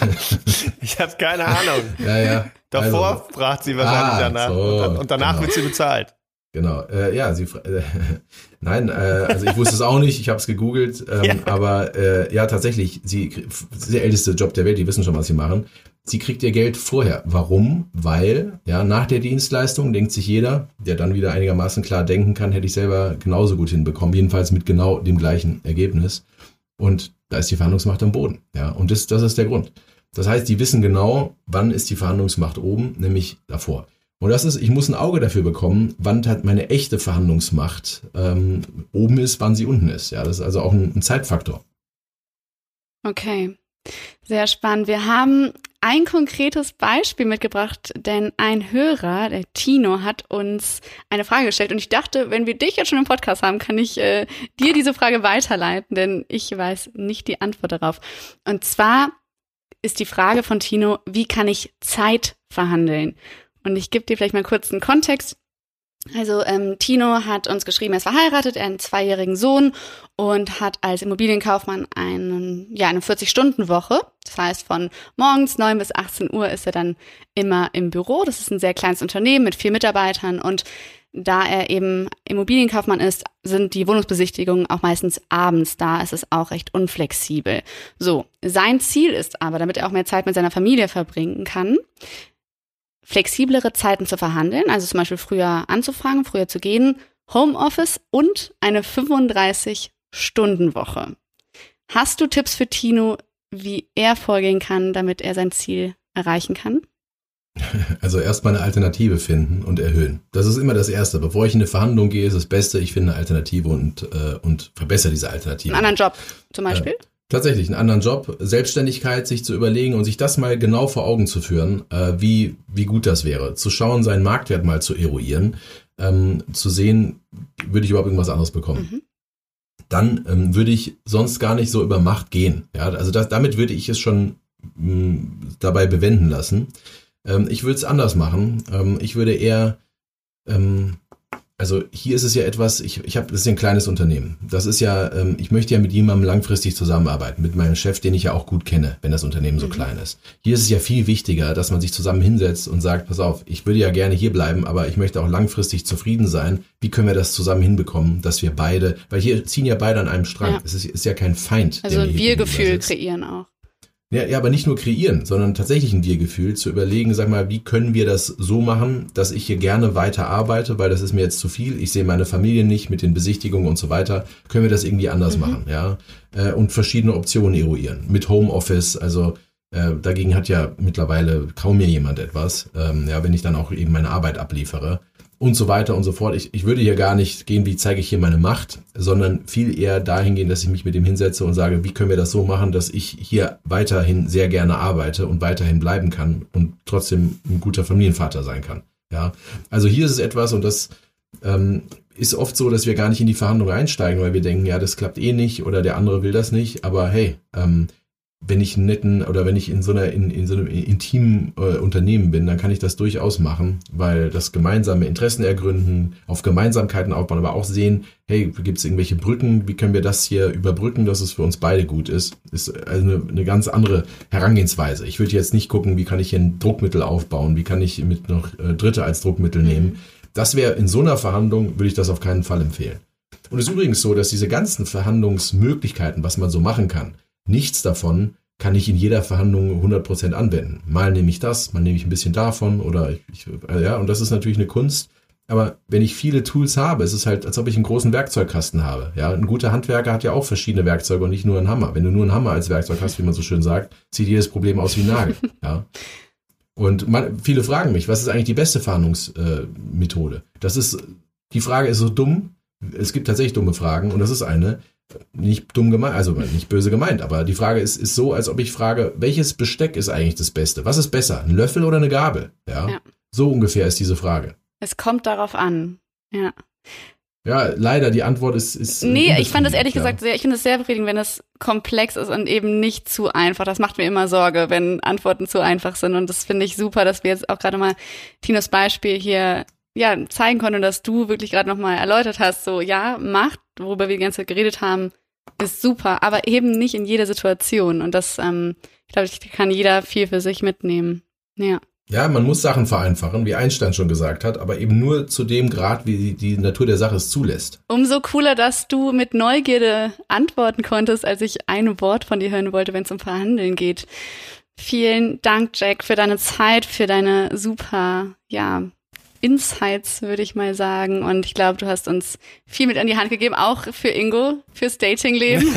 ich 0.80 0.98
habe 0.98 1.12
keine 1.18 1.44
Ahnung. 1.44 1.82
Ja, 1.98 2.18
ja. 2.18 2.50
Davor 2.70 3.06
also, 3.08 3.24
fragt 3.32 3.64
sie 3.64 3.76
wahrscheinlich 3.76 4.14
ah, 4.14 4.20
danach 4.20 4.48
so, 4.48 4.98
und, 5.00 5.10
danach 5.10 5.32
genau. 5.32 5.42
wird 5.42 5.52
sie 5.52 5.62
bezahlt. 5.62 6.14
Genau, 6.52 6.82
äh, 6.86 7.14
ja, 7.14 7.32
sie, 7.32 7.44
äh, 7.44 7.82
nein, 8.60 8.88
äh, 8.88 8.92
also 8.92 9.46
ich 9.46 9.56
wusste 9.56 9.74
es 9.74 9.80
auch 9.80 10.00
nicht, 10.00 10.20
ich 10.20 10.28
habe 10.28 10.38
es 10.38 10.46
gegoogelt, 10.46 11.04
ähm, 11.10 11.24
ja. 11.24 11.34
aber 11.44 11.94
äh, 11.94 12.34
ja, 12.34 12.46
tatsächlich, 12.46 13.00
sie, 13.04 13.46
der 13.92 14.02
älteste 14.02 14.32
Job 14.32 14.52
der 14.54 14.64
Welt, 14.64 14.78
die 14.78 14.86
wissen 14.86 15.04
schon, 15.04 15.16
was 15.16 15.28
sie 15.28 15.32
machen. 15.32 15.66
Sie 16.02 16.18
kriegt 16.18 16.42
ihr 16.42 16.50
Geld 16.50 16.76
vorher. 16.76 17.22
Warum? 17.24 17.90
Weil, 17.92 18.58
ja, 18.64 18.82
nach 18.82 19.06
der 19.06 19.20
Dienstleistung 19.20 19.92
denkt 19.92 20.10
sich 20.10 20.26
jeder, 20.26 20.68
der 20.78 20.96
dann 20.96 21.14
wieder 21.14 21.32
einigermaßen 21.32 21.84
klar 21.84 22.04
denken 22.04 22.34
kann, 22.34 22.50
hätte 22.50 22.66
ich 22.66 22.72
selber 22.72 23.14
genauso 23.22 23.56
gut 23.56 23.70
hinbekommen, 23.70 24.14
jedenfalls 24.14 24.50
mit 24.50 24.66
genau 24.66 24.98
dem 24.98 25.18
gleichen 25.18 25.60
Ergebnis. 25.62 26.24
Und 26.78 27.12
da 27.28 27.38
ist 27.38 27.50
die 27.50 27.56
Verhandlungsmacht 27.56 28.02
am 28.02 28.10
Boden, 28.10 28.40
ja, 28.56 28.70
und 28.70 28.90
das, 28.90 29.06
das 29.06 29.22
ist 29.22 29.38
der 29.38 29.44
Grund. 29.44 29.72
Das 30.14 30.26
heißt, 30.26 30.48
die 30.48 30.58
wissen 30.58 30.82
genau, 30.82 31.36
wann 31.46 31.70
ist 31.70 31.88
die 31.90 31.96
Verhandlungsmacht 31.96 32.58
oben, 32.58 32.96
nämlich 32.98 33.38
davor. 33.46 33.86
Und 34.18 34.30
das 34.30 34.44
ist, 34.44 34.56
ich 34.56 34.70
muss 34.70 34.88
ein 34.88 34.94
Auge 34.94 35.18
dafür 35.18 35.42
bekommen, 35.42 35.94
wann 35.98 36.26
halt 36.26 36.44
meine 36.44 36.68
echte 36.68 36.98
Verhandlungsmacht 36.98 38.02
ähm, 38.14 38.62
oben 38.92 39.18
ist, 39.18 39.40
wann 39.40 39.56
sie 39.56 39.64
unten 39.64 39.88
ist. 39.88 40.10
Ja, 40.10 40.24
das 40.24 40.38
ist 40.38 40.44
also 40.44 40.60
auch 40.60 40.72
ein, 40.72 40.92
ein 40.94 41.02
Zeitfaktor. 41.02 41.64
Okay, 43.02 43.56
sehr 44.22 44.46
spannend. 44.46 44.88
Wir 44.88 45.06
haben 45.06 45.52
ein 45.80 46.04
konkretes 46.04 46.74
Beispiel 46.74 47.24
mitgebracht, 47.24 47.92
denn 47.96 48.32
ein 48.36 48.70
Hörer, 48.70 49.30
der 49.30 49.44
Tino, 49.54 50.02
hat 50.02 50.24
uns 50.28 50.82
eine 51.08 51.24
Frage 51.24 51.46
gestellt 51.46 51.72
und 51.72 51.78
ich 51.78 51.88
dachte, 51.88 52.30
wenn 52.30 52.46
wir 52.46 52.58
dich 52.58 52.76
jetzt 52.76 52.88
schon 52.88 52.98
im 52.98 53.04
Podcast 53.04 53.42
haben, 53.42 53.58
kann 53.58 53.78
ich 53.78 53.96
äh, 53.96 54.26
dir 54.60 54.74
diese 54.74 54.92
Frage 54.92 55.22
weiterleiten, 55.22 55.94
denn 55.94 56.26
ich 56.28 56.54
weiß 56.54 56.90
nicht 56.94 57.26
die 57.28 57.40
Antwort 57.40 57.72
darauf. 57.72 58.00
Und 58.44 58.64
zwar 58.64 59.12
ist 59.82 60.00
die 60.00 60.06
Frage 60.06 60.42
von 60.42 60.60
Tino, 60.60 60.98
wie 61.06 61.26
kann 61.26 61.48
ich 61.48 61.74
Zeit 61.80 62.36
verhandeln? 62.50 63.16
Und 63.64 63.76
ich 63.76 63.90
gebe 63.90 64.04
dir 64.04 64.16
vielleicht 64.16 64.34
mal 64.34 64.42
kurz 64.42 64.70
einen 64.70 64.80
Kontext. 64.80 65.36
Also 66.16 66.42
ähm, 66.44 66.76
Tino 66.78 67.26
hat 67.26 67.46
uns 67.46 67.66
geschrieben, 67.66 67.92
er 67.92 67.98
ist 67.98 68.04
verheiratet, 68.04 68.56
er 68.56 68.62
hat 68.62 68.70
einen 68.70 68.78
zweijährigen 68.78 69.36
Sohn 69.36 69.72
und 70.16 70.60
hat 70.60 70.78
als 70.80 71.02
Immobilienkaufmann 71.02 71.86
einen, 71.94 72.74
ja, 72.74 72.88
eine 72.88 73.00
40-Stunden-Woche. 73.00 74.00
Das 74.24 74.38
heißt, 74.38 74.66
von 74.66 74.88
morgens 75.16 75.58
9 75.58 75.76
bis 75.76 75.94
18 75.94 76.32
Uhr 76.32 76.48
ist 76.48 76.64
er 76.64 76.72
dann 76.72 76.96
immer 77.34 77.68
im 77.74 77.90
Büro. 77.90 78.24
Das 78.24 78.40
ist 78.40 78.50
ein 78.50 78.58
sehr 78.58 78.72
kleines 78.72 79.02
Unternehmen 79.02 79.44
mit 79.44 79.54
vier 79.54 79.72
Mitarbeitern 79.72 80.40
und 80.40 80.64
da 81.12 81.44
er 81.44 81.70
eben 81.70 82.08
Immobilienkaufmann 82.24 83.00
ist, 83.00 83.24
sind 83.42 83.74
die 83.74 83.88
Wohnungsbesichtigungen 83.88 84.70
auch 84.70 84.82
meistens 84.82 85.20
abends 85.28 85.76
da. 85.76 86.00
Es 86.02 86.12
ist 86.12 86.28
auch 86.30 86.52
recht 86.52 86.72
unflexibel. 86.72 87.62
So, 87.98 88.26
sein 88.44 88.78
Ziel 88.80 89.12
ist 89.12 89.42
aber, 89.42 89.58
damit 89.58 89.76
er 89.76 89.86
auch 89.86 89.92
mehr 89.92 90.04
Zeit 90.04 90.26
mit 90.26 90.34
seiner 90.34 90.50
Familie 90.50 90.88
verbringen 90.88 91.44
kann, 91.44 91.78
flexiblere 93.02 93.72
Zeiten 93.72 94.04
zu 94.06 94.16
verhandeln, 94.16 94.70
also 94.70 94.86
zum 94.86 94.98
Beispiel 94.98 95.16
früher 95.16 95.64
anzufangen, 95.68 96.24
früher 96.24 96.46
zu 96.46 96.60
gehen, 96.60 96.96
Homeoffice 97.32 98.00
und 98.10 98.54
eine 98.60 98.82
35-Stunden-Woche. 98.82 101.16
Hast 101.88 102.20
du 102.20 102.28
Tipps 102.28 102.54
für 102.54 102.68
Tino, 102.68 103.16
wie 103.50 103.88
er 103.96 104.14
vorgehen 104.14 104.60
kann, 104.60 104.92
damit 104.92 105.22
er 105.22 105.34
sein 105.34 105.50
Ziel 105.50 105.96
erreichen 106.14 106.54
kann? 106.54 106.82
Also 108.00 108.18
erstmal 108.18 108.54
eine 108.54 108.64
Alternative 108.64 109.18
finden 109.18 109.62
und 109.62 109.78
erhöhen. 109.78 110.20
Das 110.32 110.46
ist 110.46 110.56
immer 110.56 110.74
das 110.74 110.88
Erste. 110.88 111.18
Bevor 111.18 111.46
ich 111.46 111.54
in 111.54 111.60
eine 111.60 111.66
Verhandlung 111.66 112.08
gehe, 112.08 112.26
ist 112.26 112.34
das 112.34 112.46
Beste, 112.46 112.78
ich 112.78 112.92
finde 112.92 113.12
eine 113.12 113.18
Alternative 113.18 113.68
und, 113.68 114.02
äh, 114.02 114.36
und 114.42 114.72
verbessere 114.74 115.12
diese 115.12 115.30
Alternative. 115.30 115.74
Einen 115.74 115.86
anderen 115.86 115.96
Job 115.96 116.14
zum 116.52 116.64
Beispiel? 116.64 116.92
Äh, 116.92 117.04
Tatsächlich, 117.30 117.68
einen 117.68 117.76
anderen 117.76 118.00
Job, 118.00 118.36
Selbstständigkeit, 118.40 119.28
sich 119.28 119.44
zu 119.44 119.54
überlegen 119.54 119.94
und 119.94 120.04
sich 120.04 120.16
das 120.16 120.36
mal 120.36 120.58
genau 120.58 120.88
vor 120.88 121.04
Augen 121.04 121.28
zu 121.28 121.40
führen, 121.40 121.84
äh, 121.88 122.14
wie, 122.18 122.56
wie 122.66 122.86
gut 122.86 123.06
das 123.06 123.24
wäre. 123.24 123.54
Zu 123.54 123.70
schauen, 123.70 124.02
seinen 124.02 124.24
Marktwert 124.24 124.64
mal 124.64 124.82
zu 124.82 124.96
eruieren, 124.96 125.56
ähm, 125.96 126.42
zu 126.52 126.70
sehen, 126.70 127.20
würde 127.68 127.84
ich 127.84 127.90
überhaupt 127.90 128.08
irgendwas 128.08 128.30
anderes 128.30 128.50
bekommen. 128.50 128.88
Mhm. 128.90 129.02
Dann 129.88 130.24
ähm, 130.28 130.54
würde 130.56 130.72
ich 130.72 130.96
sonst 131.04 131.38
gar 131.38 131.54
nicht 131.54 131.70
so 131.70 131.84
über 131.84 132.00
Macht 132.00 132.32
gehen. 132.32 132.68
Ja, 132.74 132.88
also 132.88 133.12
das, 133.12 133.28
damit 133.28 133.56
würde 133.56 133.74
ich 133.74 133.88
es 133.88 134.00
schon 134.00 134.34
mh, 134.74 134.94
mm, 134.94 135.48
dabei 135.60 135.86
bewenden 135.86 136.30
lassen. 136.30 136.66
Ähm, 137.26 137.46
ich 137.50 137.64
würde 137.64 137.76
es 137.76 137.84
anders 137.84 138.14
machen. 138.14 138.64
Ähm, 138.72 138.98
ich 139.00 139.16
würde 139.16 139.32
eher 139.32 139.78
ähm, 140.46 140.96
also 141.60 141.84
hier 141.92 142.16
ist 142.16 142.22
es 142.22 142.34
ja 142.34 142.44
etwas, 142.44 142.80
ich, 142.80 143.04
ich 143.04 143.18
habe, 143.18 143.26
das 143.26 143.40
ist 143.40 143.46
ja 143.46 143.52
ein 143.52 143.56
kleines 143.56 143.86
Unternehmen. 143.86 144.38
Das 144.40 144.64
ist 144.64 144.80
ja, 144.80 145.12
ähm, 145.12 145.36
ich 145.38 145.50
möchte 145.50 145.74
ja 145.74 145.80
mit 145.80 145.92
jemandem 145.92 146.26
langfristig 146.26 146.74
zusammenarbeiten, 146.74 147.42
mit 147.42 147.54
meinem 147.54 147.76
Chef, 147.76 148.00
den 148.00 148.14
ich 148.14 148.22
ja 148.22 148.32
auch 148.32 148.46
gut 148.46 148.64
kenne, 148.64 148.96
wenn 149.02 149.12
das 149.12 149.24
Unternehmen 149.24 149.58
so 149.58 149.66
mhm. 149.66 149.72
klein 149.72 149.98
ist. 150.02 150.18
Hier 150.40 150.54
ist 150.54 150.62
es 150.62 150.70
ja 150.70 150.78
viel 150.78 151.06
wichtiger, 151.06 151.52
dass 151.52 151.70
man 151.70 151.82
sich 151.82 151.92
zusammen 151.92 152.22
hinsetzt 152.22 152.66
und 152.66 152.80
sagt, 152.80 153.08
pass 153.08 153.20
auf, 153.20 153.42
ich 153.44 153.66
würde 153.66 153.78
ja 153.78 153.90
gerne 153.90 154.14
hier 154.14 154.32
bleiben, 154.32 154.66
aber 154.66 154.88
ich 154.88 154.96
möchte 154.96 155.20
auch 155.20 155.28
langfristig 155.28 155.84
zufrieden 155.84 156.26
sein. 156.26 156.64
Wie 156.80 156.90
können 156.90 157.08
wir 157.08 157.14
das 157.14 157.34
zusammen 157.34 157.60
hinbekommen, 157.60 158.22
dass 158.22 158.40
wir 158.40 158.52
beide, 158.52 158.96
weil 159.10 159.20
hier 159.20 159.44
ziehen 159.44 159.66
ja 159.66 159.74
beide 159.74 160.00
an 160.00 160.08
einem 160.08 160.24
Strang. 160.24 160.54
Ja. 160.54 160.60
Es 160.64 160.72
ist, 160.72 160.86
ist 160.86 161.04
ja 161.04 161.12
kein 161.12 161.34
Feind. 161.34 161.80
Also 161.82 162.00
ein 162.00 162.14
Wir-Gefühl 162.14 162.78
kreieren 162.78 163.22
auch. 163.22 163.44
Ja, 164.12 164.26
ja, 164.26 164.38
aber 164.38 164.50
nicht 164.50 164.66
nur 164.66 164.74
kreieren, 164.74 165.24
sondern 165.24 165.54
tatsächlich 165.54 165.92
ein 165.92 166.02
Wir-Gefühl 166.02 166.54
zu 166.54 166.68
überlegen, 166.68 167.14
sag 167.14 167.28
mal, 167.28 167.48
wie 167.48 167.60
können 167.60 167.94
wir 167.94 168.06
das 168.06 168.26
so 168.26 168.60
machen, 168.60 169.06
dass 169.14 169.30
ich 169.30 169.46
hier 169.46 169.56
gerne 169.56 169.94
weiter 169.94 170.26
arbeite, 170.26 170.80
weil 170.80 170.90
das 170.90 171.00
ist 171.00 171.12
mir 171.12 171.20
jetzt 171.20 171.38
zu 171.38 171.48
viel. 171.48 171.80
Ich 171.80 171.92
sehe 171.92 172.02
meine 172.02 172.26
Familie 172.26 172.64
nicht 172.64 172.90
mit 172.90 173.02
den 173.02 173.14
Besichtigungen 173.14 173.68
und 173.68 173.78
so 173.78 173.88
weiter. 173.88 174.24
Können 174.48 174.64
wir 174.64 174.70
das 174.70 174.82
irgendwie 174.82 175.10
anders 175.10 175.36
mhm. 175.36 175.40
machen, 175.40 175.64
ja? 175.68 175.96
Äh, 176.34 176.52
und 176.52 176.72
verschiedene 176.72 177.14
Optionen 177.14 177.54
eruieren. 177.54 178.06
Mit 178.08 178.28
Homeoffice, 178.28 178.96
also 178.96 179.34
äh, 179.70 179.92
dagegen 180.02 180.34
hat 180.34 180.48
ja 180.48 180.72
mittlerweile 180.78 181.46
kaum 181.54 181.78
mehr 181.78 181.86
jemand 181.86 182.18
etwas, 182.18 182.68
ähm, 182.74 183.06
ja, 183.08 183.22
wenn 183.22 183.32
ich 183.32 183.42
dann 183.42 183.54
auch 183.54 183.70
eben 183.70 183.92
meine 183.92 184.10
Arbeit 184.10 184.38
abliefere 184.38 184.98
und 185.40 185.54
so 185.54 185.68
weiter 185.68 185.96
und 185.96 186.04
so 186.04 186.12
fort. 186.12 186.36
Ich, 186.36 186.52
ich 186.52 186.64
würde 186.64 186.82
hier 186.82 186.96
gar 186.96 187.14
nicht 187.14 187.46
gehen, 187.46 187.64
wie 187.64 187.74
zeige 187.74 187.98
ich 187.98 188.10
hier 188.10 188.18
meine 188.18 188.36
Macht, 188.36 188.78
sondern 188.94 189.46
viel 189.46 189.76
eher 189.76 189.98
dahin 189.98 190.34
gehen, 190.34 190.50
dass 190.50 190.62
ich 190.62 190.68
mich 190.68 190.84
mit 190.84 190.94
dem 190.94 191.04
hinsetze 191.04 191.46
und 191.46 191.54
sage, 191.54 191.82
wie 191.82 191.94
können 191.94 192.10
wir 192.10 192.18
das 192.18 192.30
so 192.30 192.44
machen, 192.44 192.72
dass 192.72 192.90
ich 192.90 193.16
hier 193.18 193.58
weiterhin 193.64 194.28
sehr 194.28 194.48
gerne 194.48 194.76
arbeite 194.76 195.26
und 195.26 195.40
weiterhin 195.40 195.80
bleiben 195.80 196.10
kann 196.10 196.44
und 196.52 196.74
trotzdem 196.84 197.40
ein 197.48 197.58
guter 197.58 197.84
Familienvater 197.84 198.42
sein 198.42 198.60
kann. 198.60 198.82
Ja, 199.10 199.32
also 199.70 199.88
hier 199.88 200.04
ist 200.04 200.12
es 200.12 200.18
etwas 200.18 200.52
und 200.52 200.62
das 200.62 200.90
ähm, 201.42 201.84
ist 202.14 202.34
oft 202.34 202.54
so, 202.54 202.68
dass 202.68 202.84
wir 202.84 202.94
gar 202.94 203.08
nicht 203.08 203.22
in 203.22 203.26
die 203.26 203.32
Verhandlung 203.32 203.70
einsteigen, 203.70 204.20
weil 204.20 204.34
wir 204.34 204.42
denken, 204.42 204.66
ja, 204.66 204.78
das 204.78 204.98
klappt 204.98 205.16
eh 205.16 205.32
nicht 205.32 205.64
oder 205.64 205.80
der 205.80 205.96
andere 205.96 206.22
will 206.22 206.32
das 206.32 206.52
nicht. 206.52 206.84
Aber 206.84 207.08
hey, 207.08 207.36
ähm, 207.56 207.86
wenn 208.42 208.60
ich 208.62 208.78
netten 208.78 209.22
oder 209.22 209.44
wenn 209.44 209.56
ich 209.56 209.70
in 209.70 209.82
so 209.82 209.92
einer 209.92 210.10
in, 210.12 210.30
in 210.30 210.46
so 210.46 210.54
einem 210.54 210.66
intimen 210.66 211.52
äh, 211.58 211.76
Unternehmen 211.76 212.30
bin, 212.30 212.46
dann 212.46 212.56
kann 212.56 212.70
ich 212.70 212.78
das 212.78 212.96
durchaus 212.96 213.38
machen, 213.38 213.80
weil 213.92 214.30
das 214.30 214.50
gemeinsame 214.50 215.04
Interessen 215.04 215.44
ergründen, 215.44 216.14
auf 216.26 216.40
Gemeinsamkeiten 216.40 217.12
aufbauen, 217.12 217.38
aber 217.38 217.52
auch 217.52 217.64
sehen, 217.64 218.04
hey, 218.26 218.46
gibt 218.64 218.78
es 218.78 218.84
irgendwelche 218.84 219.16
Brücken, 219.16 219.68
wie 219.68 219.74
können 219.74 219.92
wir 219.92 220.00
das 220.00 220.24
hier 220.24 220.48
überbrücken, 220.48 221.04
dass 221.04 221.20
es 221.20 221.32
für 221.32 221.42
uns 221.42 221.58
beide 221.58 221.84
gut 221.84 222.08
ist, 222.08 222.38
ist 222.50 222.70
also 222.88 223.02
eine, 223.02 223.22
eine 223.28 223.44
ganz 223.44 223.68
andere 223.68 224.04
Herangehensweise. 224.30 225.06
Ich 225.06 225.18
würde 225.18 225.32
jetzt 225.32 225.52
nicht 225.52 225.68
gucken, 225.68 225.98
wie 225.98 226.04
kann 226.04 226.18
ich 226.18 226.30
hier 226.30 226.38
ein 226.38 226.58
Druckmittel 226.58 227.02
aufbauen, 227.02 227.56
wie 227.56 227.64
kann 227.64 227.82
ich 227.82 228.02
mit 228.02 228.30
noch 228.30 228.58
äh, 228.58 228.72
Dritte 228.72 229.04
als 229.04 229.20
Druckmittel 229.20 229.62
nehmen. 229.62 229.86
Mhm. 229.86 229.96
Das 230.32 230.54
wäre 230.54 230.72
in 230.72 230.88
so 230.88 231.00
einer 231.00 231.18
Verhandlung, 231.18 231.74
würde 231.74 231.88
ich 231.88 231.94
das 231.94 232.08
auf 232.08 232.20
keinen 232.20 232.44
Fall 232.44 232.62
empfehlen. 232.62 233.00
Und 233.50 233.58
es 233.58 233.66
ist 233.66 233.72
übrigens 233.72 234.00
so, 234.00 234.14
dass 234.14 234.30
diese 234.30 234.48
ganzen 234.48 234.86
Verhandlungsmöglichkeiten, 234.86 236.22
was 236.22 236.38
man 236.38 236.50
so 236.50 236.60
machen 236.60 236.88
kann, 236.88 237.14
Nichts 237.50 237.82
davon 237.82 238.36
kann 238.58 238.74
ich 238.74 238.88
in 238.88 238.96
jeder 238.96 239.22
Verhandlung 239.22 239.84
100% 239.84 240.32
anwenden. 240.32 240.82
Mal 240.86 241.10
nehme 241.12 241.30
ich 241.30 241.40
das, 241.40 241.72
mal 241.72 241.80
nehme 241.80 241.96
ich 241.96 242.06
ein 242.06 242.10
bisschen 242.10 242.32
davon 242.32 242.80
oder 242.80 243.10
ich, 243.32 243.46
äh, 243.68 243.82
ja, 243.82 243.96
und 243.96 244.06
das 244.06 244.20
ist 244.20 244.30
natürlich 244.30 244.58
eine 244.58 244.66
Kunst. 244.66 245.10
Aber 245.48 245.78
wenn 245.88 246.02
ich 246.02 246.14
viele 246.14 246.44
Tools 246.44 246.76
habe, 246.76 247.02
ist 247.02 247.12
es 247.12 247.26
halt, 247.26 247.44
als 247.44 247.58
ob 247.58 247.66
ich 247.66 247.74
einen 247.74 247.82
großen 247.82 248.12
Werkzeugkasten 248.12 248.84
habe. 248.84 249.12
Ja, 249.16 249.32
ein 249.32 249.46
guter 249.46 249.72
Handwerker 249.72 250.12
hat 250.12 250.22
ja 250.22 250.32
auch 250.32 250.44
verschiedene 250.44 250.84
Werkzeuge 250.84 251.24
und 251.24 251.30
nicht 251.30 251.44
nur 251.44 251.58
einen 251.58 251.66
Hammer. 251.66 251.92
Wenn 251.96 252.04
du 252.04 252.10
nur 252.10 252.22
einen 252.22 252.32
Hammer 252.32 252.52
als 252.52 252.70
Werkzeug 252.70 252.98
hast, 253.00 253.18
wie 253.18 253.24
man 253.24 253.34
so 253.34 253.42
schön 253.42 253.62
sagt, 253.62 253.92
sieht 254.12 254.28
jedes 254.28 254.48
Problem 254.48 254.78
aus 254.78 254.96
wie 254.96 255.00
ein 255.00 255.08
Nagel. 255.08 255.34
Ja. 255.62 255.84
Und 256.74 257.08
man, 257.08 257.38
viele 257.40 257.64
fragen 257.64 257.92
mich, 257.92 258.08
was 258.08 258.22
ist 258.22 258.28
eigentlich 258.28 258.44
die 258.44 258.54
beste 258.54 258.80
Verhandlungsmethode? 258.80 260.36
Äh, 260.36 260.40
das 260.60 260.76
ist, 260.76 261.02
die 261.52 261.60
Frage 261.60 261.88
ist 261.88 261.98
so 261.98 262.08
dumm. 262.08 262.54
Es 262.96 263.12
gibt 263.12 263.26
tatsächlich 263.26 263.52
dumme 263.52 263.74
Fragen 263.74 264.12
und 264.12 264.20
das 264.20 264.30
ist 264.30 264.42
eine 264.42 264.78
nicht 265.32 265.76
dumm 265.76 265.90
gemeint, 265.90 266.14
also 266.14 266.32
nicht 266.32 266.68
böse 266.68 266.90
gemeint, 266.90 267.22
aber 267.22 267.44
die 267.44 267.54
Frage 267.54 267.80
ist, 267.80 267.96
ist 267.96 268.14
so, 268.14 268.32
als 268.32 268.48
ob 268.48 268.60
ich 268.60 268.72
frage, 268.72 269.12
welches 269.16 269.54
Besteck 269.54 269.96
ist 269.96 270.08
eigentlich 270.08 270.34
das 270.36 270.50
Beste? 270.50 270.84
Was 270.84 270.96
ist 270.96 271.10
besser, 271.10 271.42
ein 271.42 271.50
Löffel 271.50 271.84
oder 271.84 271.96
eine 271.96 272.08
Gabel? 272.08 272.52
Ja. 272.68 272.88
ja. 272.88 273.00
So 273.30 273.50
ungefähr 273.50 273.86
ist 273.86 274.00
diese 274.00 274.16
Frage. 274.16 274.56
Es 274.80 274.96
kommt 274.96 275.26
darauf 275.26 275.54
an. 275.54 275.98
Ja. 276.32 276.52
Ja, 277.46 277.70
leider, 277.74 278.10
die 278.10 278.22
Antwort 278.22 278.54
ist. 278.54 278.74
ist 278.74 279.02
nee, 279.02 279.34
ich 279.38 279.48
fand 279.48 279.66
das 279.66 279.72
ehrlich 279.72 279.94
ja. 279.94 280.02
gesagt 280.02 280.20
sehr, 280.20 280.34
ich 280.34 280.42
finde 280.42 280.56
es 280.56 280.62
sehr 280.62 280.76
befriedigend, 280.76 281.08
wenn 281.08 281.16
es 281.16 281.42
komplex 281.58 282.16
ist 282.16 282.28
und 282.28 282.46
eben 282.46 282.80
nicht 282.80 283.08
zu 283.08 283.32
einfach. 283.32 283.64
Das 283.64 283.78
macht 283.78 283.96
mir 283.96 284.04
immer 284.04 284.28
Sorge, 284.28 284.66
wenn 284.68 285.00
Antworten 285.00 285.46
zu 285.46 285.58
einfach 285.60 285.96
sind. 285.96 286.16
Und 286.16 286.28
das 286.28 286.44
finde 286.44 286.66
ich 286.66 286.76
super, 286.76 287.06
dass 287.06 287.24
wir 287.24 287.30
jetzt 287.30 287.48
auch 287.48 287.58
gerade 287.58 287.78
mal 287.78 287.94
Tinos 288.42 288.68
Beispiel 288.68 289.18
hier 289.18 289.64
ja, 289.94 290.16
zeigen 290.28 290.58
konnte, 290.58 290.80
dass 290.80 291.02
du 291.02 291.28
wirklich 291.28 291.50
gerade 291.50 291.68
nochmal 291.68 291.98
erläutert 291.98 292.38
hast, 292.38 292.64
so, 292.64 292.80
ja, 292.80 293.18
Macht, 293.18 293.60
worüber 293.78 294.08
wir 294.08 294.16
die 294.16 294.22
ganze 294.22 294.38
Zeit 294.38 294.46
geredet 294.46 294.80
haben, 294.80 295.12
ist 295.60 295.82
super, 295.82 296.22
aber 296.22 296.46
eben 296.46 296.70
nicht 296.70 296.94
in 296.94 297.04
jeder 297.04 297.26
Situation. 297.26 298.02
Und 298.02 298.14
das, 298.14 298.38
ähm, 298.38 298.76
ich 299.06 299.12
glaube, 299.12 299.26
ich 299.26 299.40
kann 299.52 299.70
jeder 299.70 300.02
viel 300.02 300.26
für 300.26 300.40
sich 300.40 300.62
mitnehmen. 300.62 301.22
Ja. 301.56 301.80
Ja, 302.08 302.26
man 302.26 302.42
muss 302.42 302.60
Sachen 302.60 302.86
vereinfachen, 302.86 303.46
wie 303.46 303.54
Einstein 303.54 303.92
schon 303.92 304.08
gesagt 304.08 304.42
hat, 304.42 304.58
aber 304.58 304.78
eben 304.78 304.98
nur 304.98 305.28
zu 305.28 305.44
dem 305.44 305.70
Grad, 305.70 306.06
wie 306.06 306.34
die 306.34 306.58
Natur 306.58 306.86
der 306.86 306.96
Sache 306.96 307.14
es 307.14 307.30
zulässt. 307.30 307.80
Umso 307.86 308.20
cooler, 308.20 308.56
dass 308.56 308.88
du 308.88 309.12
mit 309.12 309.32
Neugierde 309.32 310.12
antworten 310.26 310.82
konntest, 310.82 311.24
als 311.24 311.40
ich 311.40 311.68
ein 311.68 312.00
Wort 312.00 312.24
von 312.24 312.40
dir 312.40 312.50
hören 312.50 312.72
wollte, 312.72 312.92
wenn 312.92 313.04
es 313.04 313.12
um 313.12 313.20
Verhandeln 313.20 313.76
geht. 313.76 314.08
Vielen 314.76 315.40
Dank, 315.42 315.70
Jack, 315.74 316.02
für 316.02 316.16
deine 316.16 316.36
Zeit, 316.38 316.84
für 316.84 317.06
deine 317.06 317.56
super, 317.56 318.34
ja, 318.48 318.90
Insights, 319.40 320.20
würde 320.20 320.42
ich 320.42 320.54
mal 320.54 320.74
sagen. 320.74 321.22
Und 321.22 321.46
ich 321.46 321.54
glaube, 321.54 321.78
du 321.78 321.86
hast 321.86 322.08
uns 322.08 322.38
viel 322.66 322.86
mit 322.86 322.98
an 322.98 323.06
die 323.06 323.16
Hand 323.16 323.30
gegeben, 323.30 323.54
auch 323.54 323.84
für 323.92 324.08
Ingo, 324.08 324.58
fürs 324.72 324.98
Datingleben. 324.98 325.74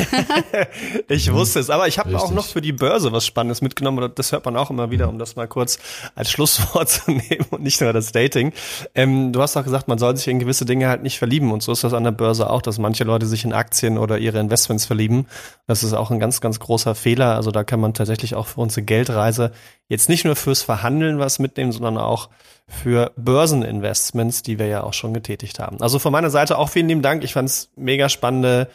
ich 1.08 1.32
wusste 1.32 1.60
es, 1.60 1.70
aber 1.70 1.88
ich 1.88 1.98
habe 1.98 2.16
auch 2.18 2.30
noch 2.30 2.44
für 2.44 2.60
die 2.60 2.72
Börse 2.72 3.10
was 3.12 3.24
Spannendes 3.24 3.62
mitgenommen. 3.62 4.12
Das 4.14 4.32
hört 4.32 4.44
man 4.44 4.56
auch 4.56 4.70
immer 4.70 4.90
wieder, 4.90 5.08
um 5.08 5.18
das 5.18 5.36
mal 5.36 5.48
kurz 5.48 5.78
als 6.14 6.30
Schlusswort 6.30 6.88
zu 6.90 7.10
nehmen 7.10 7.46
und 7.50 7.62
nicht 7.62 7.80
nur 7.80 7.92
das 7.94 8.12
Dating. 8.12 8.52
Ähm, 8.94 9.32
du 9.32 9.40
hast 9.40 9.56
auch 9.56 9.64
gesagt, 9.64 9.88
man 9.88 9.98
soll 9.98 10.16
sich 10.16 10.28
in 10.28 10.38
gewisse 10.38 10.66
Dinge 10.66 10.88
halt 10.88 11.02
nicht 11.02 11.18
verlieben. 11.18 11.50
Und 11.50 11.62
so 11.62 11.72
ist 11.72 11.84
das 11.84 11.94
an 11.94 12.04
der 12.04 12.12
Börse 12.12 12.50
auch, 12.50 12.60
dass 12.60 12.78
manche 12.78 13.04
Leute 13.04 13.26
sich 13.26 13.44
in 13.44 13.54
Aktien 13.54 13.96
oder 13.96 14.18
ihre 14.18 14.40
Investments 14.40 14.84
verlieben. 14.84 15.26
Das 15.66 15.82
ist 15.82 15.94
auch 15.94 16.10
ein 16.10 16.20
ganz, 16.20 16.42
ganz 16.42 16.60
großer 16.60 16.94
Fehler. 16.94 17.34
Also 17.34 17.50
da 17.50 17.64
kann 17.64 17.80
man 17.80 17.94
tatsächlich 17.94 18.34
auch 18.34 18.46
für 18.46 18.60
unsere 18.60 18.82
Geldreise 18.82 19.52
jetzt 19.88 20.08
nicht 20.10 20.24
nur 20.24 20.36
fürs 20.36 20.62
Verhandeln 20.62 21.18
was 21.18 21.38
mitnehmen, 21.38 21.72
sondern 21.72 21.96
auch 21.98 22.28
für 22.66 23.12
Börseninvestments, 23.16 24.42
die 24.42 24.58
wir 24.58 24.66
ja 24.66 24.82
auch 24.82 24.94
schon 24.94 25.12
getätigt 25.12 25.58
haben. 25.58 25.80
Also 25.80 25.98
von 25.98 26.12
meiner 26.12 26.30
Seite 26.30 26.58
auch 26.58 26.70
vielen 26.70 26.88
lieben 26.88 27.02
Dank. 27.02 27.22
Ich 27.22 27.34
fand 27.34 27.48
es 27.48 27.70
mega 27.76 28.08
spannende 28.08 28.68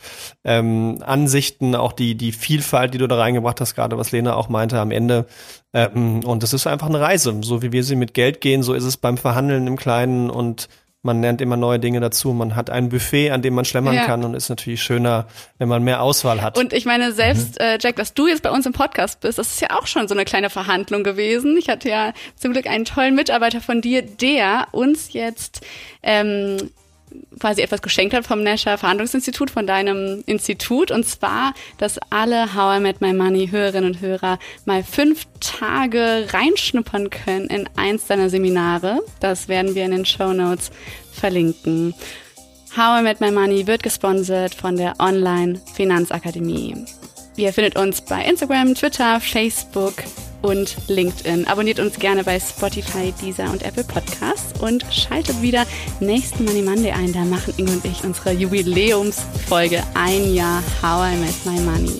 ähm, 0.44 1.02
Ansichten, 1.06 1.76
auch 1.76 1.94
die, 1.94 2.16
die 2.16 2.32
Vielfalt, 2.32 2.94
die 2.94 3.00
du 3.00 3.08
da 3.08 3.18
reingebracht 3.18 3.60
hast, 3.62 3.74
gerade 3.74 3.98
was 3.98 4.12
Lena 4.12 4.36
auch 4.36 4.48
meinte 4.48 4.80
am 4.80 4.92
Ende. 4.92 5.26
Ähm, 5.74 6.24
und 6.24 6.44
es 6.44 6.54
ist 6.54 6.68
einfach 6.68 6.88
eine 6.88 7.02
Reise. 7.02 7.36
So 7.42 7.62
wie 7.64 7.72
wir 7.72 7.84
sie 7.84 7.96
mit 7.96 8.14
Geld 8.14 8.42
gehen, 8.42 8.62
so 8.62 8.74
ist 8.74 8.84
es 8.84 8.98
beim 8.98 9.18
Verhandeln 9.18 9.66
im 9.66 9.76
Kleinen 9.76 10.30
und 10.30 10.70
man 11.02 11.22
lernt 11.22 11.40
immer 11.40 11.56
neue 11.56 11.80
Dinge 11.80 12.02
dazu. 12.02 12.34
Man 12.34 12.56
hat 12.56 12.70
ein 12.70 12.90
Buffet, 12.90 13.32
an 13.32 13.42
dem 13.42 13.54
man 13.54 13.64
schlemmern 13.66 13.96
ja. 13.96 14.06
kann 14.06 14.24
und 14.24 14.34
ist 14.34 14.50
natürlich 14.50 14.84
schöner, 14.84 15.28
wenn 15.58 15.70
man 15.70 15.84
mehr 15.84 16.02
Auswahl 16.02 16.42
hat. 16.42 16.58
Und 16.58 16.74
ich 16.74 16.86
meine, 16.86 17.14
selbst, 17.14 17.60
mhm. 17.60 17.66
äh, 17.66 17.78
Jack, 17.80 17.96
dass 17.96 18.14
du 18.14 18.28
jetzt 18.28 18.44
bei 18.44 18.52
uns 18.52 18.66
im 18.66 18.74
Podcast 18.74 19.22
bist, 19.22 19.38
das 19.38 19.52
ist 19.52 19.62
ja 19.62 19.80
auch 19.80 19.88
schon 19.88 20.08
so 20.08 20.14
eine 20.14 20.26
kleine 20.26 20.50
Verhandlung 20.50 21.04
gewesen. 21.04 21.56
Ich 21.58 21.70
hatte 21.70 21.90
ja 21.90 22.14
zum 22.36 22.52
Glück 22.52 22.68
einen 22.68 22.84
tollen 22.84 23.16
Mitarbeiter 23.16 23.62
von 23.62 23.82
dir, 23.82 24.02
der 24.02 24.68
uns 24.72 25.14
jetzt 25.14 25.66
ähm, 26.04 26.70
quasi 27.40 27.62
etwas 27.62 27.82
geschenkt 27.82 28.14
hat 28.14 28.26
vom 28.26 28.44
Nasher 28.44 28.78
Verhandlungsinstitut, 28.78 29.50
von 29.52 29.66
deinem 29.66 30.24
Institut. 30.26 30.92
Und 30.92 31.06
zwar, 31.06 31.54
dass 31.78 32.00
alle 32.10 32.54
How 32.54 32.78
I 32.78 32.82
Met 32.82 33.02
My 33.02 33.14
Money 33.14 33.48
Hörerinnen 33.48 33.92
und 33.92 34.02
Hörer 34.02 34.40
mal 34.66 34.84
fünf 34.84 35.26
Tage 35.40 36.28
reinschnuppern 36.32 37.10
können 37.10 37.48
in 37.48 37.70
eins 37.76 38.08
deiner 38.08 38.30
Seminare. 38.30 39.00
Das 39.20 39.48
werden 39.48 39.76
wir 39.76 39.86
in 39.86 39.92
den 39.92 40.06
Show 40.06 40.34
Notes 40.34 40.72
verlinken. 41.12 41.94
How 42.76 43.00
I 43.00 43.04
Met 43.04 43.22
My 43.22 43.32
Money 43.32 43.66
wird 43.66 43.84
gesponsert 43.84 44.54
von 44.54 44.76
der 44.76 44.94
Online 45.00 45.60
Finanzakademie. 45.74 46.86
Ihr 47.36 47.54
findet 47.54 47.78
uns 47.78 48.02
bei 48.02 48.24
Instagram, 48.26 48.76
Twitter, 48.76 49.20
Facebook 49.22 49.96
und 50.42 50.76
LinkedIn. 50.88 51.48
Abonniert 51.48 51.80
uns 51.80 51.98
gerne 52.00 52.24
bei 52.24 52.40
Spotify, 52.40 53.14
Deezer 53.22 53.52
und 53.52 53.64
Apple 53.64 53.84
Podcasts 53.84 54.60
und 54.62 54.86
schaltet 54.92 55.42
wieder 55.42 55.66
nächsten 56.00 56.46
Money 56.46 56.62
Monday 56.62 56.92
ein. 56.92 57.14
Da 57.14 57.26
machen 57.26 57.54
Inge 57.58 57.72
und 57.72 57.86
ich 57.86 58.04
unsere 58.04 58.32
Jubiläumsfolge 58.32 59.84
Ein 59.94 60.34
Jahr 60.34 60.64
How 60.82 61.14
I 61.14 61.18
Met 61.18 61.46
My 61.46 61.60
Money. 61.62 62.00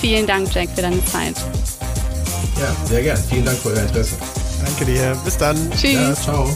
Vielen 0.00 0.26
Dank, 0.26 0.52
Jack, 0.54 0.68
für 0.74 0.82
deine 0.82 1.04
Zeit. 1.06 1.34
Ja, 2.60 2.74
sehr 2.86 3.02
gern. 3.02 3.18
Vielen 3.30 3.44
Dank 3.44 3.58
für 3.58 3.70
euer 3.70 3.82
Interesse. 3.82 4.16
Danke 4.64 4.84
dir. 4.84 5.16
Bis 5.24 5.36
dann. 5.36 5.56
Tschüss. 5.72 5.92
Ja, 5.92 6.14
ciao. 6.14 6.48